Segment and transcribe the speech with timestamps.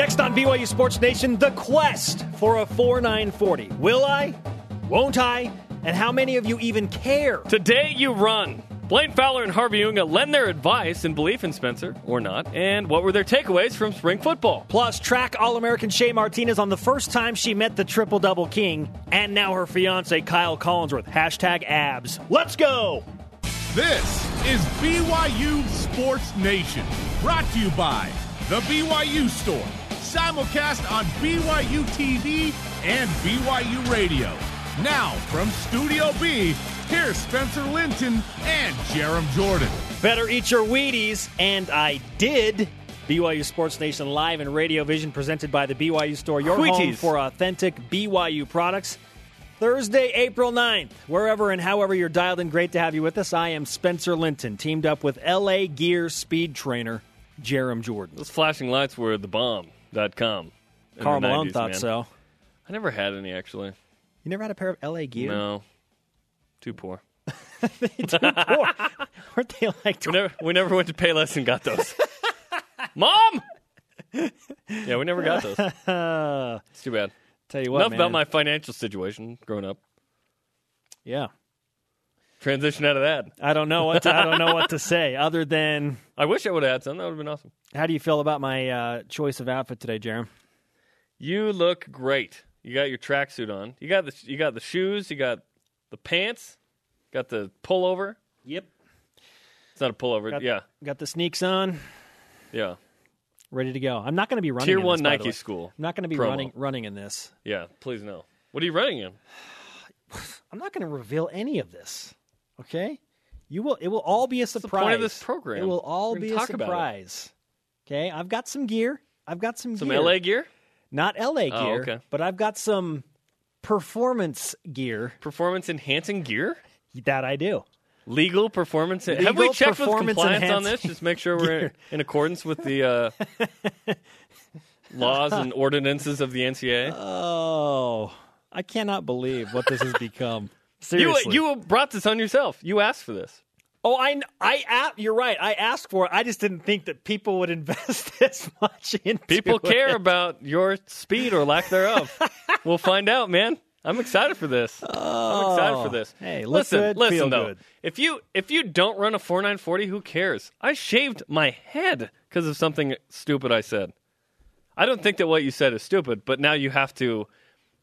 [0.00, 3.68] Next on BYU Sports Nation, the quest for a 4940.
[3.78, 4.34] Will I?
[4.88, 5.52] Won't I?
[5.84, 7.36] And how many of you even care?
[7.36, 8.62] Today you run.
[8.88, 12.88] Blaine Fowler and Harvey Unga lend their advice and belief in Spencer, or not, and
[12.88, 14.64] what were their takeaways from spring football.
[14.68, 18.46] Plus, track All American Shay Martinez on the first time she met the triple double
[18.46, 21.08] king, and now her fiance Kyle Collinsworth.
[21.08, 22.18] Hashtag abs.
[22.30, 23.04] Let's go!
[23.74, 26.86] This is BYU Sports Nation,
[27.20, 28.10] brought to you by
[28.48, 29.62] The BYU Store,
[30.10, 32.52] simulcast on BYU TV
[32.84, 34.36] and BYU Radio.
[34.82, 36.52] Now, from Studio B,
[36.88, 39.68] here's Spencer Linton and Jarom Jordan.
[40.02, 42.68] Better eat your Wheaties, and I did.
[43.06, 46.96] BYU Sports Nation live and Radio Vision presented by the BYU Store, your home Wheaties.
[46.96, 48.98] for authentic BYU products.
[49.60, 53.32] Thursday, April 9th, wherever and however you're dialed in, great to have you with us.
[53.32, 57.00] I am Spencer Linton, teamed up with LA Gear Speed Trainer
[57.40, 58.16] Jarom Jordan.
[58.16, 59.79] Those flashing lights were the bomb.com.
[59.92, 61.80] in Karl Malone 90s, thought man.
[61.80, 62.06] so.
[62.68, 63.68] I never had any, actually.
[64.24, 65.30] You never had a pair of LA Gear?
[65.30, 65.62] No.
[66.60, 67.02] Too poor.
[67.60, 68.68] too Poor.
[69.36, 71.94] Weren't they like We never, we never went to Payless and got those.
[72.94, 73.42] Mom!
[74.12, 75.56] Yeah, we never got those.
[76.70, 77.12] It's too bad.
[77.48, 78.00] Tell you what, Enough man.
[78.00, 79.78] about my financial situation growing up.
[81.04, 81.28] yeah.
[82.40, 83.26] Transition out of that.
[83.42, 86.46] I don't know what to, I don't know what to say other than I wish
[86.46, 86.98] I would have had some.
[86.98, 87.50] That would have been awesome.
[87.74, 90.28] how do you feel about my uh, choice of outfit today, Jarom?
[91.18, 92.44] You look great.
[92.62, 93.74] You got your tracksuit on.
[93.80, 95.10] You got the you got the shoes.
[95.10, 95.38] You got
[95.90, 96.58] the pants.
[97.10, 98.16] Got the pullover.
[98.44, 98.66] Yep.
[99.72, 100.30] It's not a pullover.
[100.30, 101.80] Got- yeah, Got the sneaks on,
[102.52, 102.74] yeah.
[103.50, 103.96] ready to go.
[103.96, 105.72] I'm not going to be running Tier in one this, Nike school.
[105.78, 106.28] I'm not going to be promo.
[106.28, 107.32] running running in this.
[107.44, 108.26] Yeah, please no.
[108.52, 109.12] What are you running in?
[110.52, 112.14] I'm not going to reveal any of this.
[112.60, 113.00] Okay?
[113.50, 114.70] You will it will all be a surprise.
[114.70, 115.62] the point of this program?
[115.62, 116.66] It will all be a talk about it.
[116.68, 117.30] surprise.
[117.86, 118.10] Okay?
[118.10, 119.00] I've got some gear.
[119.26, 119.78] I've got some gear.
[119.78, 120.00] Some gear.
[120.00, 120.46] LA gear,
[120.92, 121.98] Not LA gear, Oh, okay.
[122.10, 123.04] but I've got some
[123.62, 126.56] performance gear performance enhancing gear,
[127.04, 127.64] that I do.
[128.06, 129.06] legal performance.
[129.06, 130.80] Have we checked with compliance on this?
[130.82, 131.72] Just make sure we're gear.
[131.90, 133.10] in accordance with the uh,
[134.94, 136.92] laws and ordinances of the NCAA.
[136.96, 138.12] Oh,
[138.52, 140.44] I cannot believe what this has become.
[140.44, 141.34] you Seriously.
[141.34, 142.58] you brought this on yourself.
[142.62, 143.42] You asked for this.
[143.82, 145.38] Oh, I, I, you're right.
[145.40, 146.10] I asked for it.
[146.12, 149.18] I just didn't think that people would invest this much in.
[149.18, 149.62] People it.
[149.62, 152.12] care about your speed or lack thereof.
[152.64, 153.58] we'll find out, man.
[153.82, 154.82] I'm excited for this.
[154.82, 155.88] I'm excited for oh.
[155.88, 156.14] this.
[156.20, 157.46] Oh, hey, look listen, good, listen though.
[157.46, 157.58] good.
[157.82, 160.52] If you if you don't run a 4940, who cares?
[160.60, 163.94] I shaved my head because of something stupid I said.
[164.76, 167.26] I don't think that what you said is stupid, but now you have to.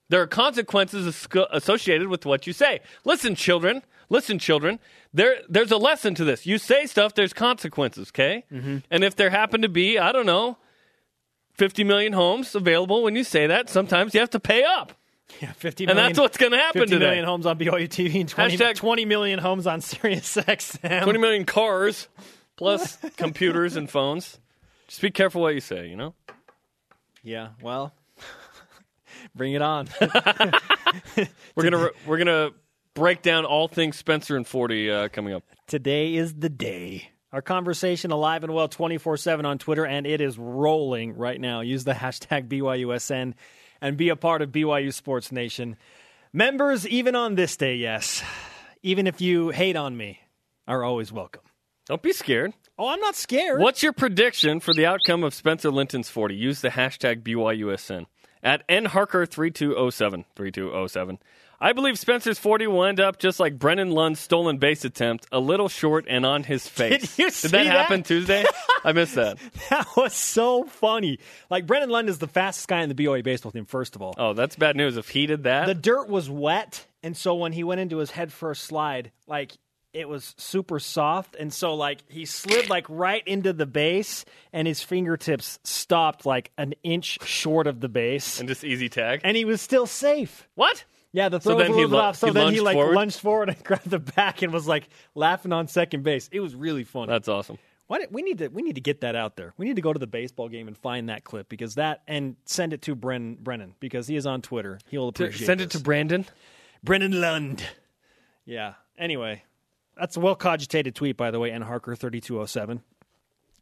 [0.09, 2.81] There are consequences associated with what you say.
[3.03, 3.81] Listen, children.
[4.09, 4.79] Listen, children.
[5.13, 6.45] There, there's a lesson to this.
[6.45, 7.13] You say stuff.
[7.13, 8.09] There's consequences.
[8.09, 8.43] Okay.
[8.51, 8.77] Mm-hmm.
[8.89, 10.57] And if there happen to be, I don't know,
[11.55, 14.93] 50 million homes available when you say that, sometimes you have to pay up.
[15.41, 17.05] Yeah, 50 And that's what's going to happen 50 today.
[17.05, 21.03] million homes on BYU TV and 20, Hashtag- 20 million homes on Sirius XM.
[21.03, 22.07] 20 million cars
[22.55, 24.39] plus computers and phones.
[24.87, 26.15] Just be careful what you say, you know?
[27.23, 27.93] Yeah, well,
[29.35, 29.89] bring it on.
[31.55, 32.53] We're going to we're going to
[32.97, 35.43] break down all things Spencer and 40 uh, coming up.
[35.67, 37.11] Today is the day.
[37.31, 41.61] Our conversation alive and well 24 7 on Twitter, and it is rolling right now.
[41.61, 43.35] Use the hashtag BYUSN
[43.81, 45.77] and be a part of BYU Sports Nation.
[46.33, 48.23] Members, even on this day, yes,
[48.81, 50.19] even if you hate on me,
[50.67, 51.43] are always welcome.
[51.85, 52.53] Don't be scared.
[52.79, 53.61] Oh, I'm not scared.
[53.61, 56.35] What's your prediction for the outcome of Spencer Linton's 40?
[56.35, 58.07] Use the hashtag BYUSN.
[58.41, 61.19] At nharker3207, 3207.
[61.59, 65.39] I believe Spencer's 40 will end up just like Brennan Lund's stolen base attempt, a
[65.39, 67.17] little short and on his face.
[67.17, 67.65] you see that that?
[67.65, 68.45] happen Tuesday?
[68.83, 69.37] I missed that.
[69.69, 71.19] That was so funny.
[71.49, 74.13] Like, Brennan Lund is the fastest guy in the BOA baseball team, first of all.
[74.17, 74.97] Oh, that's bad news.
[74.97, 78.11] If he did that, The dirt was wet, and so when he went into his
[78.11, 79.53] head first slide, like
[79.93, 84.67] it was super soft, and so like he slid like right into the base, and
[84.67, 89.21] his fingertips stopped like an inch short of the base, and just easy tag.
[89.23, 90.47] and he was still safe.
[90.53, 90.85] what?
[91.13, 92.17] Yeah, the So throw was then a little bit off.
[92.17, 92.95] So he then he like forward?
[92.95, 96.29] lunged forward and grabbed the back and was like laughing on second base.
[96.31, 97.11] It was really funny.
[97.11, 97.57] That's awesome.
[97.87, 99.53] Why did, we need to we need to get that out there.
[99.57, 102.35] We need to go to the baseball game and find that clip because that and
[102.45, 104.79] send it to Bren, Brennan because he is on Twitter.
[104.89, 105.45] He'll appreciate.
[105.47, 106.25] Send it to Brandon.
[106.83, 107.63] Brennan Lund.
[108.45, 108.73] Yeah.
[108.97, 109.43] Anyway,
[109.97, 112.81] that's a well cogitated tweet, by the way, and Harker thirty two oh seven.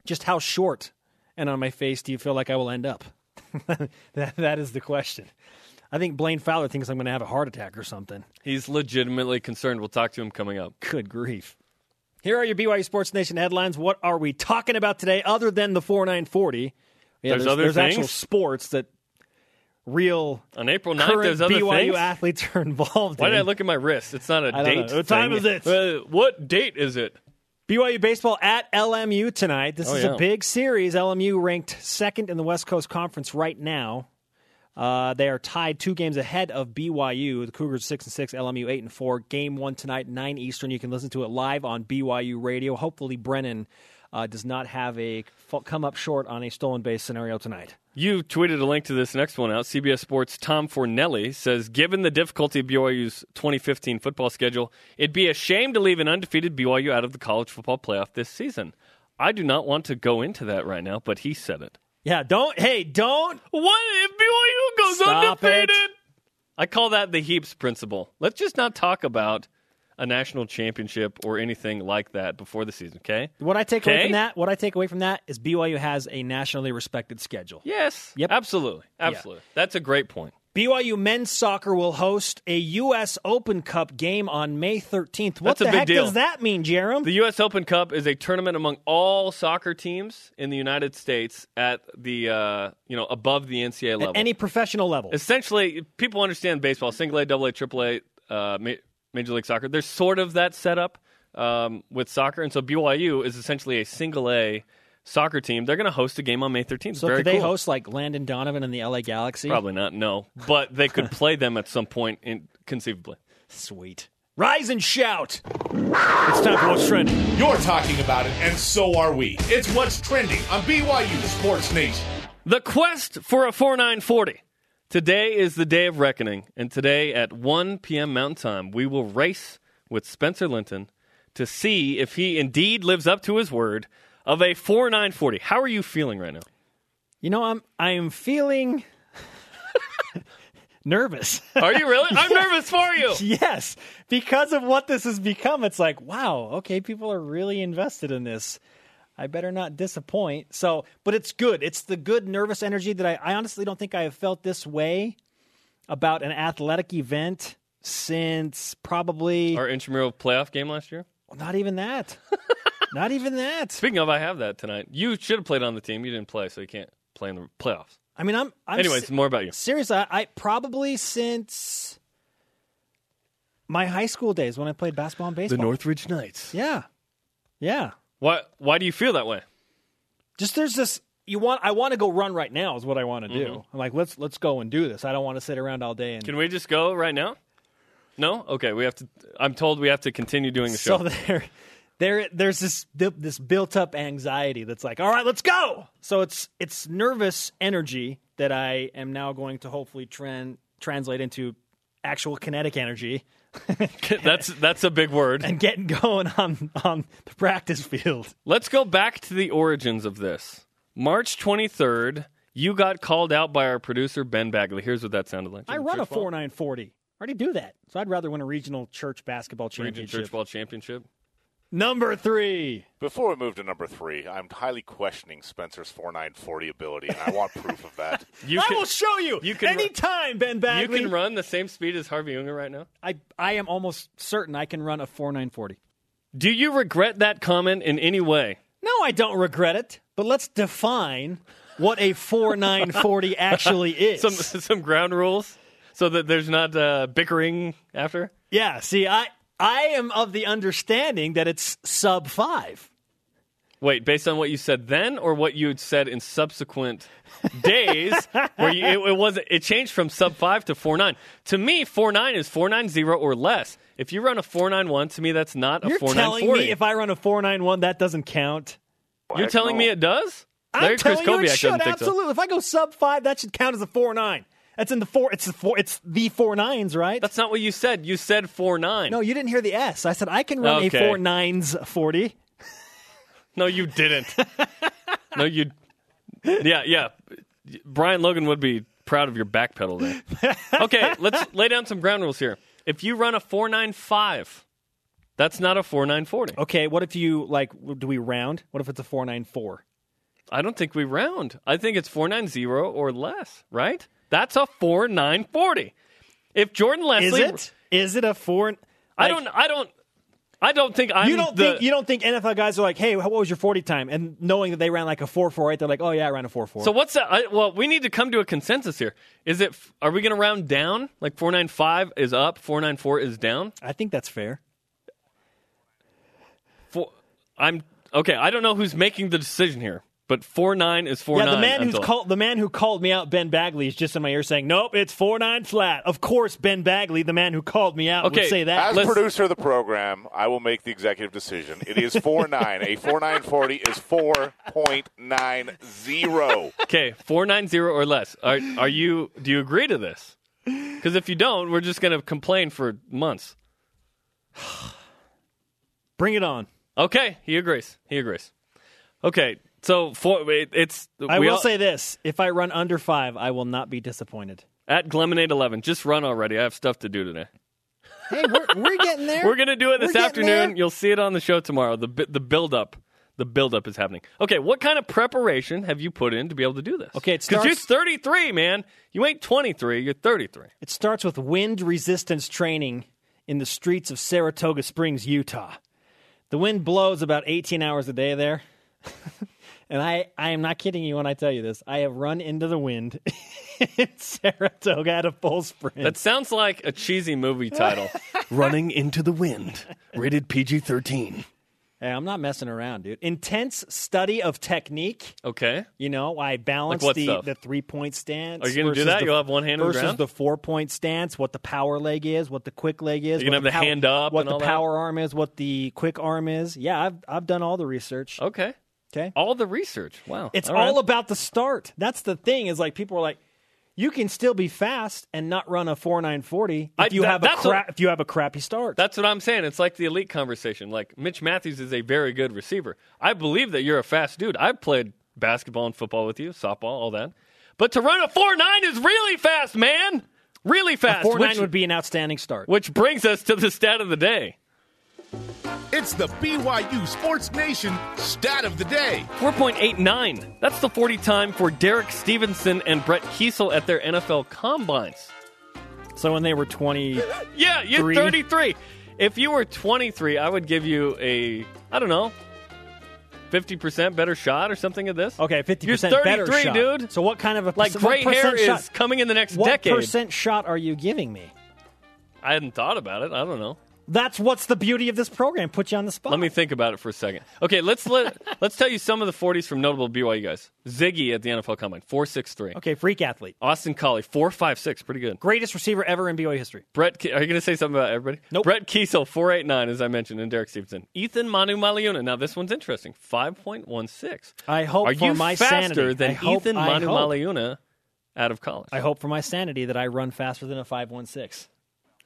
[0.05, 0.91] Just how short
[1.37, 3.03] and on my face do you feel like I will end up?
[3.67, 5.25] that that is the question.
[5.95, 8.25] I think Blaine Fowler thinks I'm going to have a heart attack or something.
[8.43, 9.79] He's legitimately concerned.
[9.79, 10.73] We'll talk to him coming up.
[10.81, 11.55] Good grief.
[12.21, 13.77] Here are your BYU Sports Nation headlines.
[13.77, 16.73] What are we talking about today other than the 4940?
[17.21, 18.87] Yeah, There's there's, other there's actual sports that
[19.85, 21.95] real On April 9th, current there's other BYU things.
[21.95, 23.33] athletes are involved Why in.
[23.33, 24.13] did I look at my wrist?
[24.13, 24.91] It's not a I date.
[24.91, 25.65] What time is it?
[25.65, 27.15] Uh, what date is it?
[27.67, 29.75] BYU baseball at LMU tonight.
[29.75, 30.13] This Oh, is yeah.
[30.15, 30.93] a big series.
[30.93, 34.09] LMU ranked second in the West Coast Conference right now.
[34.75, 37.45] Uh, they are tied two games ahead of BYU.
[37.45, 39.19] The Cougars six and six, LMU eight and four.
[39.19, 40.71] Game one tonight, nine Eastern.
[40.71, 42.75] You can listen to it live on BYU Radio.
[42.75, 43.67] Hopefully, Brennan
[44.11, 45.23] uh, does not have a
[45.63, 47.75] come up short on a stolen base scenario tonight.
[47.93, 49.63] You tweeted a link to this next one out.
[49.63, 55.29] CBS Sports' Tom Fornelli says, given the difficulty of BYU's 2015 football schedule, it'd be
[55.29, 58.73] a shame to leave an undefeated BYU out of the college football playoff this season.
[59.17, 61.77] I do not want to go into that right now, but he said it.
[62.05, 62.57] Yeah, don't.
[62.57, 63.41] Hey, don't.
[63.49, 65.71] What if BYU goes Stop undefeated?
[65.71, 65.91] it.
[66.55, 68.13] I call that the heaps principle.
[68.19, 69.47] Let's just not talk about
[69.97, 73.31] a national championship or anything like that before the season, okay?
[73.39, 76.07] What I take away from that, what I take away from that is BYU has
[76.11, 77.61] a nationally respected schedule.
[77.63, 78.13] Yes.
[78.15, 78.31] Yep.
[78.31, 78.83] Absolutely.
[78.99, 79.41] Absolutely.
[79.55, 80.34] That's a great point.
[80.55, 83.17] BYU men's soccer will host a U.S.
[83.25, 85.41] Open Cup game on May 13th.
[85.41, 86.05] What That's a the big heck deal.
[86.05, 87.03] does that mean, Jarom?
[87.03, 87.41] The U.S.
[87.41, 92.29] Open Cup is a tournament among all soccer teams in the United States at the
[92.29, 94.09] uh, you know above the NCAA level.
[94.11, 95.11] At any professional level.
[95.11, 97.99] Essentially, people understand baseball, single A, double A, triple A,
[98.29, 98.57] uh,
[99.13, 99.67] Major League Soccer.
[99.67, 100.97] There's sort of that setup
[101.35, 104.63] um, with soccer, and so BYU is essentially a single A
[105.05, 105.63] soccer team.
[105.65, 106.97] They're going to host a game on May 13th.
[106.97, 107.41] so Very could they cool.
[107.41, 109.47] host like Landon Donovan and the LA Galaxy?
[109.47, 109.93] Probably not.
[109.93, 113.15] No, but they could play them at some point, in, conceivably.
[113.47, 114.09] Sweet.
[114.37, 115.39] Rise and shout.
[115.45, 117.15] It's time for what's trending.
[117.37, 119.37] You're talking about it, and so are we.
[119.43, 122.05] It's what's trending on BYU Sports Nation.
[122.45, 124.41] The quest for a 4940.
[124.89, 128.13] Today is the day of reckoning, and today at 1 p.m.
[128.13, 129.57] Mountain Time, we will race
[129.89, 130.89] with Spencer Linton
[131.33, 133.87] to see if he indeed lives up to his word
[134.25, 135.39] of a 4940.
[135.39, 136.41] How are you feeling right now?
[137.21, 138.83] You know, I'm I am feeling
[140.85, 141.41] nervous.
[141.55, 142.09] Are you really?
[142.11, 143.13] I'm nervous for you.
[143.19, 143.75] yes,
[144.09, 145.63] because of what this has become.
[145.63, 148.59] It's like, wow, okay, people are really invested in this.
[149.17, 150.53] I better not disappoint.
[150.53, 151.63] So, but it's good.
[151.63, 154.67] It's the good nervous energy that I, I honestly don't think I have felt this
[154.67, 155.15] way
[155.87, 161.05] about an athletic event since probably Our intramural playoff game last year.
[161.27, 162.17] Well, not even that.
[162.93, 163.71] not even that.
[163.71, 164.87] Speaking of, I have that tonight.
[164.91, 166.05] You should have played on the team.
[166.05, 167.97] You didn't play, so you can't play in the playoffs.
[168.17, 168.53] I mean, I'm.
[168.67, 169.51] I'm Anyways, se- more about you.
[169.51, 171.99] Seriously, I, I probably since
[173.67, 175.57] my high school days when I played basketball and baseball.
[175.57, 176.53] The Northridge Knights.
[176.53, 176.83] Yeah,
[177.59, 177.91] yeah.
[178.19, 178.41] Why?
[178.57, 179.41] Why do you feel that way?
[180.37, 183.03] just there's this you want I want to go run right now is what I
[183.03, 183.45] want to do.
[183.45, 183.73] Mm-hmm.
[183.73, 185.05] I'm like let's let's go and do this.
[185.05, 187.35] I don't want to sit around all day and Can we just go right now?
[188.17, 188.45] No.
[188.47, 188.73] Okay.
[188.73, 189.07] We have to.
[189.39, 190.97] I'm told we have to continue doing the show.
[190.97, 191.43] so there
[191.99, 195.87] there there's this this built up anxiety that's like all right, let's go.
[196.01, 201.55] So it's it's nervous energy that I am now going to hopefully tran- translate into
[202.03, 203.23] actual kinetic energy
[204.23, 205.43] that's that's a big word.
[205.43, 208.33] and getting going on on the practice field.
[208.45, 210.65] Let's go back to the origins of this.
[210.95, 214.81] March 23rd, you got called out by our producer Ben Bagley.
[214.81, 215.65] Here's what that sounded like.
[215.67, 216.83] I run a 4940.
[216.83, 217.75] I already do that.
[217.89, 220.21] So I'd rather win a regional church basketball Region championship.
[220.21, 221.03] Church Ball Championship.
[221.75, 222.85] Number three.
[223.01, 227.51] Before we move to number three, I'm highly questioning Spencer's 4940 ability, and I want
[227.53, 228.23] proof of that.
[228.47, 229.41] You I can, will show you.
[229.43, 230.99] you can anytime, Ben Bagley.
[230.99, 232.87] you can run the same speed as Harvey Unga right now.
[233.03, 235.77] I I am almost certain I can run a 4940.
[236.37, 238.59] Do you regret that comment in any way?
[238.81, 239.99] No, I don't regret it.
[240.15, 241.39] But let's define
[241.77, 244.21] what a 4940 actually is.
[244.21, 245.57] Some some ground rules
[245.91, 248.31] so that there's not uh, bickering after.
[248.49, 248.79] yeah.
[248.79, 249.27] See, I
[249.59, 252.89] I am of the understanding that it's sub five.
[253.81, 257.07] Wait, based on what you said then, or what you had said in subsequent
[257.61, 258.13] days,
[258.55, 261.15] where you, it, it was it changed from sub five to four nine.
[261.45, 263.77] To me, four nine is four nine zero or less.
[263.97, 266.23] If you run a four nine one, to me that's not a You're four nine
[266.23, 266.61] telling forty.
[266.61, 268.77] me if I run a four nine one, that doesn't count.
[269.35, 270.45] You're telling me it does?
[270.73, 272.05] I'm Larry telling you, Chris it should doesn't think so.
[272.05, 272.31] absolutely.
[272.31, 274.45] If I go sub five, that should count as a four nine.
[274.77, 275.31] That's in the four.
[275.31, 275.77] It's the four.
[275.79, 277.21] It's the four nines, right?
[277.21, 278.05] That's not what you said.
[278.05, 279.11] You said four nine.
[279.11, 280.05] no, you didn't hear the S.
[280.05, 280.97] I said I can run Okay.
[280.97, 282.35] a four nines forty.
[283.57, 284.27] No, you didn't.
[285.37, 285.71] no, you.
[286.43, 287.07] Yeah, yeah.
[287.85, 290.21] Brian Logan would be proud of your back pedal there.
[290.73, 292.57] Okay, let's lay down some ground rules here.
[292.85, 294.65] If you run a four nine five,
[295.37, 296.53] that's not a four nine forty.
[296.57, 297.71] Okay, what if you like?
[297.97, 298.63] Do we round?
[298.71, 299.85] What if it's a four nine four?
[300.51, 301.57] I don't think we round.
[301.65, 303.63] I think it's four nine zero or less.
[303.71, 304.05] Right?
[304.35, 305.93] That's a four nine forty.
[306.53, 307.73] If Jordan Leslie, Is it?
[307.89, 308.75] Is it a four?
[309.17, 309.55] I like- don't.
[309.55, 309.89] I don't.
[310.61, 312.97] I don't think I'm you don't the, think you don't think NFL guys are like,
[312.97, 314.09] hey, what was your forty time?
[314.09, 316.31] And knowing that they ran like a four four eight, they're like, oh yeah, I
[316.31, 316.83] ran a four four.
[316.83, 317.31] So what's that?
[317.31, 319.15] I, well, we need to come to a consensus here.
[319.45, 319.73] Is it?
[320.01, 321.09] Are we going to round down?
[321.21, 323.71] Like four nine five is up, four nine four is down.
[323.81, 324.59] I think that's fair.
[326.89, 327.11] Four,
[327.57, 328.35] I'm okay.
[328.35, 331.55] I don't know who's making the decision here, but four nine is four Yeah, nine.
[331.55, 334.15] the man I'm who's called the man who called me out, Ben Bagley, is just
[334.15, 337.53] in my ear saying, "Nope, it's four nine flat." Of course, Ben Bagley, the man
[337.53, 338.89] who called me out, Okay, would say that.
[338.89, 341.79] As Let's- producer of the program, I will make the executive decision.
[341.85, 342.81] It is four nine.
[342.83, 346.71] A four nine forty is four point nine zero.
[346.81, 348.35] Okay, four nine zero or less.
[348.41, 349.31] Are are you?
[349.41, 350.37] Do you agree to this?
[350.65, 353.55] Because if you don't, we're just going to complain for months.
[356.17, 356.67] Bring it on.
[356.97, 357.97] Okay, he agrees.
[358.07, 358.51] He agrees.
[359.23, 363.37] Okay, so for it, it's I will all- say this: if I run under five,
[363.37, 364.63] I will not be disappointed.
[364.87, 365.81] at Glemonade eleven.
[365.81, 366.57] Just run already.
[366.59, 367.45] I have stuff to do today.
[368.29, 369.45] Hey, we're, we're getting there.
[369.45, 370.47] We're gonna do it this afternoon.
[370.69, 370.75] there.
[370.75, 371.95] You'll see it on the show tomorrow.
[371.95, 372.95] The the build up,
[373.37, 374.21] the build up is happening.
[374.41, 377.11] Okay, what kind of preparation have you put in to be able to do this?
[377.15, 378.83] Okay, it because you're 33, man.
[379.11, 380.01] You ain't 23.
[380.01, 380.67] You're 33.
[380.81, 383.05] It starts with wind resistance training
[383.47, 385.73] in the streets of Saratoga Springs, Utah.
[386.49, 388.63] The wind blows about 18 hours a day there.
[389.89, 391.83] and I, I am not kidding you when I tell you this.
[391.87, 393.19] I have run into the wind
[393.97, 395.97] in Saratoga at a full sprint.
[396.03, 398.09] That sounds like a cheesy movie title.
[398.51, 399.85] Running into the wind.
[400.15, 401.45] Rated PG-13.
[401.99, 403.17] hey, I'm not messing around, dude.
[403.21, 405.35] Intense study of technique.
[405.43, 405.85] Okay.
[405.97, 407.45] You know, I balance what the, stuff?
[407.45, 408.63] the three point stance.
[408.63, 409.19] Are you gonna do that?
[409.19, 410.17] the- You'll have one hand on the versus ground?
[410.19, 411.39] the four point stance.
[411.39, 413.41] What the power leg is, what the quick leg is.
[413.41, 414.65] You're gonna what have the hand up What and the all that?
[414.65, 416.77] power arm is, what the quick arm is.
[416.77, 418.39] Yeah, I've I've done all the research.
[418.41, 418.73] Okay.
[419.15, 420.21] Okay, All the research.
[420.27, 420.49] Wow.
[420.53, 420.99] it's all all, right.
[420.99, 421.93] about the start.
[421.97, 422.67] That's the thing.
[422.67, 423.37] Is like people are like,
[423.95, 427.21] you can still be fast and not run a four nine forty if I- you
[427.21, 428.97] that- have a that's what- crap if you have a crappy start.
[428.97, 429.63] That's what I'm saying.
[429.63, 430.89] It's like the elite conversation.
[430.91, 432.97] Like Mitch Matthews is a very good receiver.
[433.21, 434.57] I believe that you're a fast dude.
[434.57, 437.31] I've played basketball and football with you, softball, all that.
[437.77, 440.23] But to run a four nine is really fast, man.
[440.65, 441.23] Really fast.
[441.23, 442.67] four nine which, would be an outstanding start.
[442.67, 444.57] which brings us to the stat of the day.
[445.91, 449.25] It's the BYU Sports Nation stat of the day.
[449.39, 450.59] 4.89.
[450.59, 455.29] That's the 40 time for Derek Stevenson and Brett Keisel at their NFL combines.
[456.15, 457.21] So when they were twenty,
[457.55, 458.75] Yeah, you're 33.
[459.17, 462.31] If you were 23, I would give you a, I don't know,
[463.51, 465.39] 50% better shot or something of this.
[465.39, 466.73] okay, 50% You're percent better 33, shot.
[466.99, 467.11] dude.
[467.11, 469.33] So what kind of a Like percent- what gray hair percent is coming in the
[469.33, 469.93] next What decade.
[469.93, 471.43] What percent shot are you giving me?
[472.43, 473.31] I hadn't thought about it.
[473.31, 473.77] I don't know.
[474.07, 475.69] That's what's the beauty of this program.
[475.69, 476.31] Put you on the spot.
[476.31, 477.41] Let me think about it for a second.
[477.61, 480.69] Okay, let's let let's tell you some of the 40s from notable BYU guys.
[480.87, 482.75] Ziggy at the NFL Combine, 4.63.
[482.77, 485.39] Okay, freak athlete, Austin Collie, 4.56, pretty good.
[485.39, 486.83] greatest receiver ever in BYU history.
[486.93, 488.41] Brett, Ke- are you going to say something about everybody?
[488.51, 488.63] Nope.
[488.63, 491.07] Brett Keisel, 4.89, as I mentioned, and Derek Stevenson.
[491.15, 492.23] Eathyn Manumaleuna.
[492.23, 494.53] Now this one's interesting, 5.16.
[494.67, 496.13] I hope Are for you my faster sanity.
[496.13, 497.17] than I hope- Ethan I Manu hope.
[497.31, 497.77] Maliuna
[498.37, 498.89] out of college?
[498.91, 501.69] I hope for my sanity that I run faster than a five one six.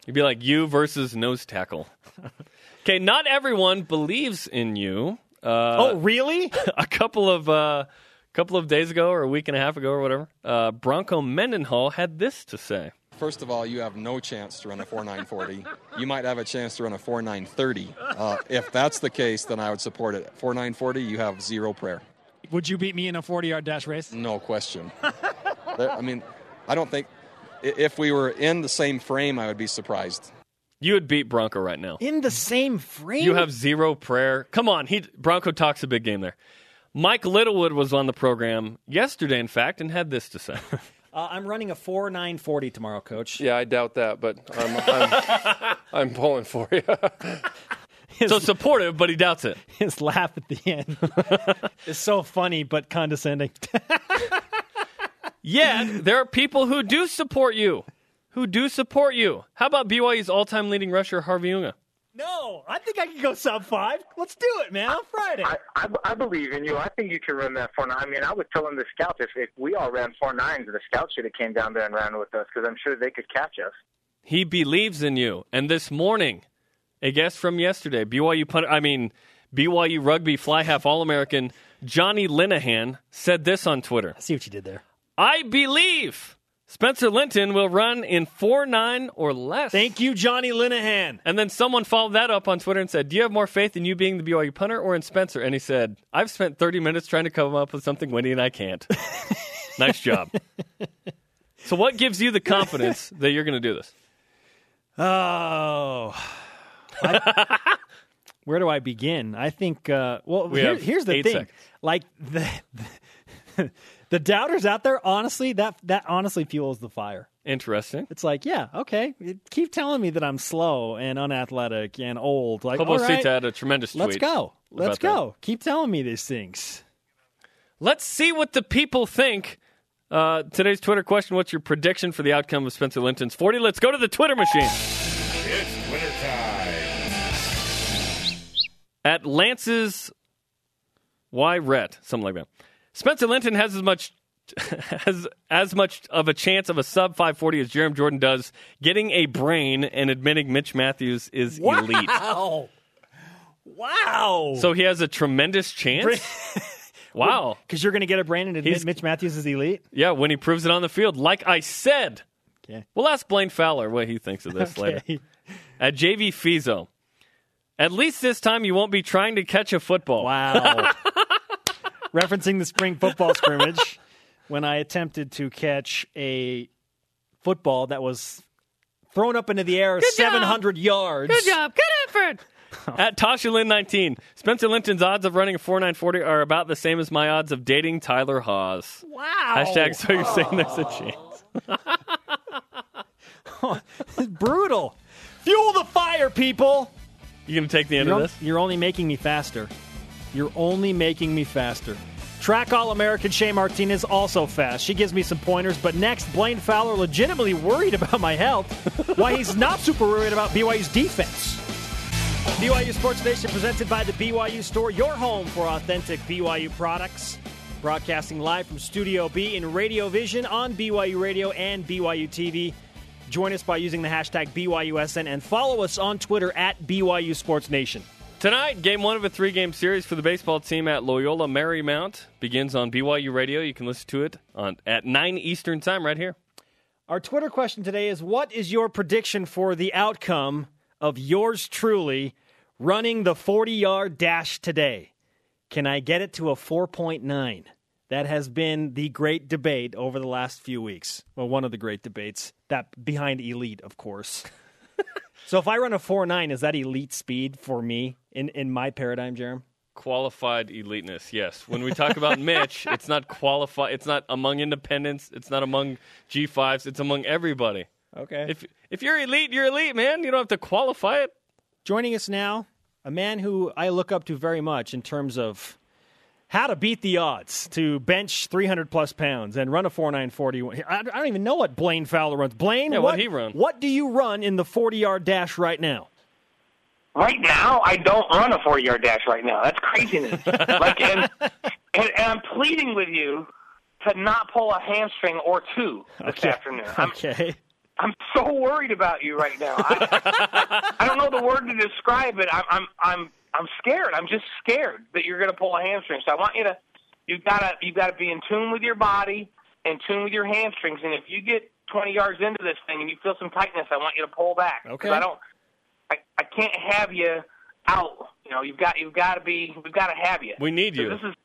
[0.05, 1.87] You'd be like you versus nose tackle.
[2.83, 5.17] okay, not everyone believes in you.
[5.43, 6.51] Uh, oh, really?
[6.77, 7.85] a couple of uh,
[8.33, 11.21] couple of days ago, or a week and a half ago, or whatever, uh, Bronco
[11.21, 12.91] Mendenhall had this to say.
[13.17, 15.65] First of all, you have no chance to run a 4940.
[15.99, 17.93] You might have a chance to run a 4930.
[17.99, 20.31] Uh, if that's the case, then I would support it.
[20.37, 22.01] 4940, you have zero prayer.
[22.51, 24.11] Would you beat me in a 40 yard dash race?
[24.13, 24.91] No question.
[25.77, 26.23] There- I mean,
[26.67, 27.18] I don't think i-
[27.61, 30.31] if we were in the same frame, I would be surprised.
[30.81, 31.97] You would beat Bronco right now.
[31.99, 33.23] In the same frame?
[33.23, 34.45] You have zero prayer.
[34.45, 36.37] Come on, he Bronco talks a big game there.
[36.93, 40.57] Mike Littlewood was on the program yesterday, in fact, and had this to say.
[41.11, 43.39] Uh, I'm running a four nine forty tomorrow, Coach.
[43.39, 46.83] Yeah, I doubt that, but I'm I'm, I'm pulling for you.
[48.09, 49.57] His, so supportive, but he doubts it.
[49.67, 50.97] his laugh at the end
[51.87, 53.49] is so funny but condescending.
[55.41, 57.85] Yet there are people who do support you,
[58.29, 59.45] who do support you.
[59.53, 61.75] How about BYU's all-time leading rusher Harvey Unga?
[62.19, 64.01] no, I think I can go sub five.
[64.17, 64.89] Let's do it, man.
[64.89, 65.43] On Friday.
[65.45, 66.75] I, I, I believe in you.
[66.75, 67.97] I think you can run that four nine.
[67.97, 70.79] I mean, I was telling the scouts if, if we all ran four nines, the
[70.91, 73.31] scouts should have came down there and ran with us because I'm sure they could
[73.33, 73.71] catch us.
[74.21, 75.45] He believes in you.
[75.53, 76.41] And this morning,
[77.01, 79.13] a guest from yesterday, BYU pun- I mean
[79.55, 81.53] BYU rugby fly half All American
[81.85, 84.13] Johnny Linehan said this on Twitter.
[84.19, 84.83] See what you did there.
[85.19, 89.71] I believe Spencer Linton will run in four nine or less.
[89.71, 91.19] Thank you, Johnny Linehan.
[91.25, 93.75] And then someone followed that up on Twitter and said, Do you have more faith
[93.75, 95.41] in you being the BYU punter or in Spencer?
[95.41, 98.41] And he said, I've spent 30 minutes trying to come up with something witty and
[98.41, 98.85] I can't.
[99.79, 100.29] nice job.
[101.65, 103.91] so, what gives you the confidence that you're going to do this?
[104.97, 106.13] Oh,
[108.45, 109.35] Where do I begin?
[109.35, 109.89] I think.
[109.89, 111.31] Uh, well, We here- here's the thing.
[111.33, 111.51] seconds.
[111.81, 112.47] Like the,
[113.55, 113.71] the
[114.09, 115.05] the doubters out there.
[115.05, 117.29] Honestly, that that honestly fuels the fire.
[117.45, 118.05] Interesting.
[118.11, 119.15] It's like, yeah, okay.
[119.49, 122.63] Keep telling me that I'm slow and unathletic and old.
[122.63, 124.07] Like, Hobo all right, had a tremendous tweet.
[124.07, 124.53] let's go.
[124.71, 125.01] Let's about that.
[125.01, 125.35] go.
[125.41, 126.83] Keep telling me these things.
[127.79, 129.57] Let's see what the people think.
[130.11, 133.59] Uh, today's Twitter question What's your prediction for the outcome of Spencer Linton's 40?
[133.59, 134.63] Let's go to the Twitter machine.
[134.63, 136.75] It's Twitter time.
[139.05, 140.11] At Lance's
[141.31, 142.47] Y Ret, something like that.
[142.99, 144.13] Spencer Linton has as much
[144.57, 148.51] has as much of a chance of a sub 540 as Jarom Jordan does
[148.81, 152.07] getting a brain and admitting Mitch Matthews is elite.
[152.09, 152.67] Wow.
[153.63, 154.55] Wow.
[154.59, 156.19] So he has a tremendous chance.
[157.13, 157.57] wow.
[157.65, 159.81] because you're going to get a brain and admit He's- Mitch Matthews is elite.
[159.93, 162.23] Yeah, when he proves it on the field, like I said.
[162.69, 162.83] Okay.
[162.95, 165.01] We'll ask Blaine Fowler what he thinks of this later.
[165.79, 166.87] At JV Fizo,
[167.79, 170.25] at least this time you won't be trying to catch a football.
[170.25, 170.91] Wow.
[172.13, 173.99] Referencing the spring football scrimmage
[174.47, 176.69] when I attempted to catch a
[177.41, 178.43] football that was
[179.13, 180.09] thrown up into the air job.
[180.13, 181.31] 700 yards.
[181.33, 181.73] Good job.
[181.75, 182.39] Good effort.
[182.99, 186.99] At Tasha Lynn 19, Spencer Linton's odds of running a 4940 are about the same
[186.99, 189.03] as my odds of dating Tyler Haws.
[189.07, 189.23] Wow.
[189.57, 191.43] Hashtag so you're saying there's a chance.
[194.17, 194.95] It's brutal.
[195.41, 196.91] Fuel the fire, people.
[197.47, 198.41] You going to take the end You're, of on- this?
[198.41, 199.67] you're only making me faster.
[200.33, 201.97] You're only making me faster.
[202.39, 204.85] Track All American Shay Martinez also fast.
[204.85, 205.77] She gives me some pointers.
[205.77, 208.71] But next, Blaine Fowler legitimately worried about my health.
[209.17, 211.57] Why he's not super worried about BYU's defense.
[212.59, 217.37] BYU Sports Nation presented by the BYU Store, your home for authentic BYU products.
[217.81, 222.73] Broadcasting live from Studio B in Radio Vision on BYU Radio and BYU TV.
[223.29, 227.69] Join us by using the hashtag BYUSN and follow us on Twitter at BYU Sports
[227.69, 228.03] Nation.
[228.39, 232.23] Tonight, game one of a three game series for the baseball team at Loyola Marymount
[232.39, 233.59] begins on BYU Radio.
[233.59, 236.37] You can listen to it on at 9 Eastern Time right here.
[237.09, 240.67] Our Twitter question today is What is your prediction for the outcome
[241.01, 242.33] of yours truly
[242.79, 245.11] running the 40 yard dash today?
[245.69, 247.65] Can I get it to a 4.9?
[248.07, 251.23] That has been the great debate over the last few weeks.
[251.35, 254.45] Well, one of the great debates, that behind elite, of course.
[255.45, 258.89] so if I run a 4.9, is that elite speed for me in, in my
[258.89, 259.63] paradigm, Jarom?
[259.95, 261.67] Qualified eliteness, yes.
[261.67, 263.93] When we talk about Mitch, it's not qualified.
[263.93, 265.29] It's not among independents.
[265.33, 265.97] It's not among
[266.29, 266.87] G5s.
[266.87, 267.85] It's among everybody.
[268.15, 268.45] Okay.
[268.49, 270.23] If if you're elite, you're elite, man.
[270.23, 271.31] You don't have to qualify it.
[271.83, 272.65] Joining us now,
[273.05, 275.77] a man who I look up to very much in terms of
[276.47, 280.83] how to beat the odds to bench 300 plus pounds and run a 4940.
[280.83, 282.53] I I don't even know what Blaine Fowler runs.
[282.55, 283.51] Blaine, Yeah, what what'd he run?
[283.53, 286.08] What do you run in the 40 yard dash right now?
[287.15, 289.63] Right now, I don't run a 40 yard dash right now.
[289.63, 290.45] That's craziness.
[290.45, 291.51] like, and, and,
[291.95, 293.47] and I'm pleading with you
[294.07, 296.85] to not pull a hamstring or two this afternoon.
[296.97, 297.55] I'm, Okay.
[298.01, 299.75] I'm so worried about you right now.
[299.77, 302.47] I, I don't know the word to describe it.
[302.51, 304.13] I'm, I'm, I'm, I'm scared.
[304.13, 306.21] I'm just scared that you're going to pull a hamstring.
[306.25, 306.77] So I want you to,
[307.27, 309.51] you've got to, you've got to be in tune with your body,
[309.83, 310.99] in tune with your hamstrings.
[311.03, 313.97] And if you get 20 yards into this thing and you feel some tightness, I
[313.97, 314.83] want you to pull back.
[314.87, 315.09] Okay.
[315.09, 315.37] I don't,
[316.09, 317.41] I, I can't have you
[317.87, 318.29] out.
[318.45, 320.55] You know, you've got, you've got to be, we've got to have you.
[320.59, 321.09] We need So you.
[321.09, 321.35] This is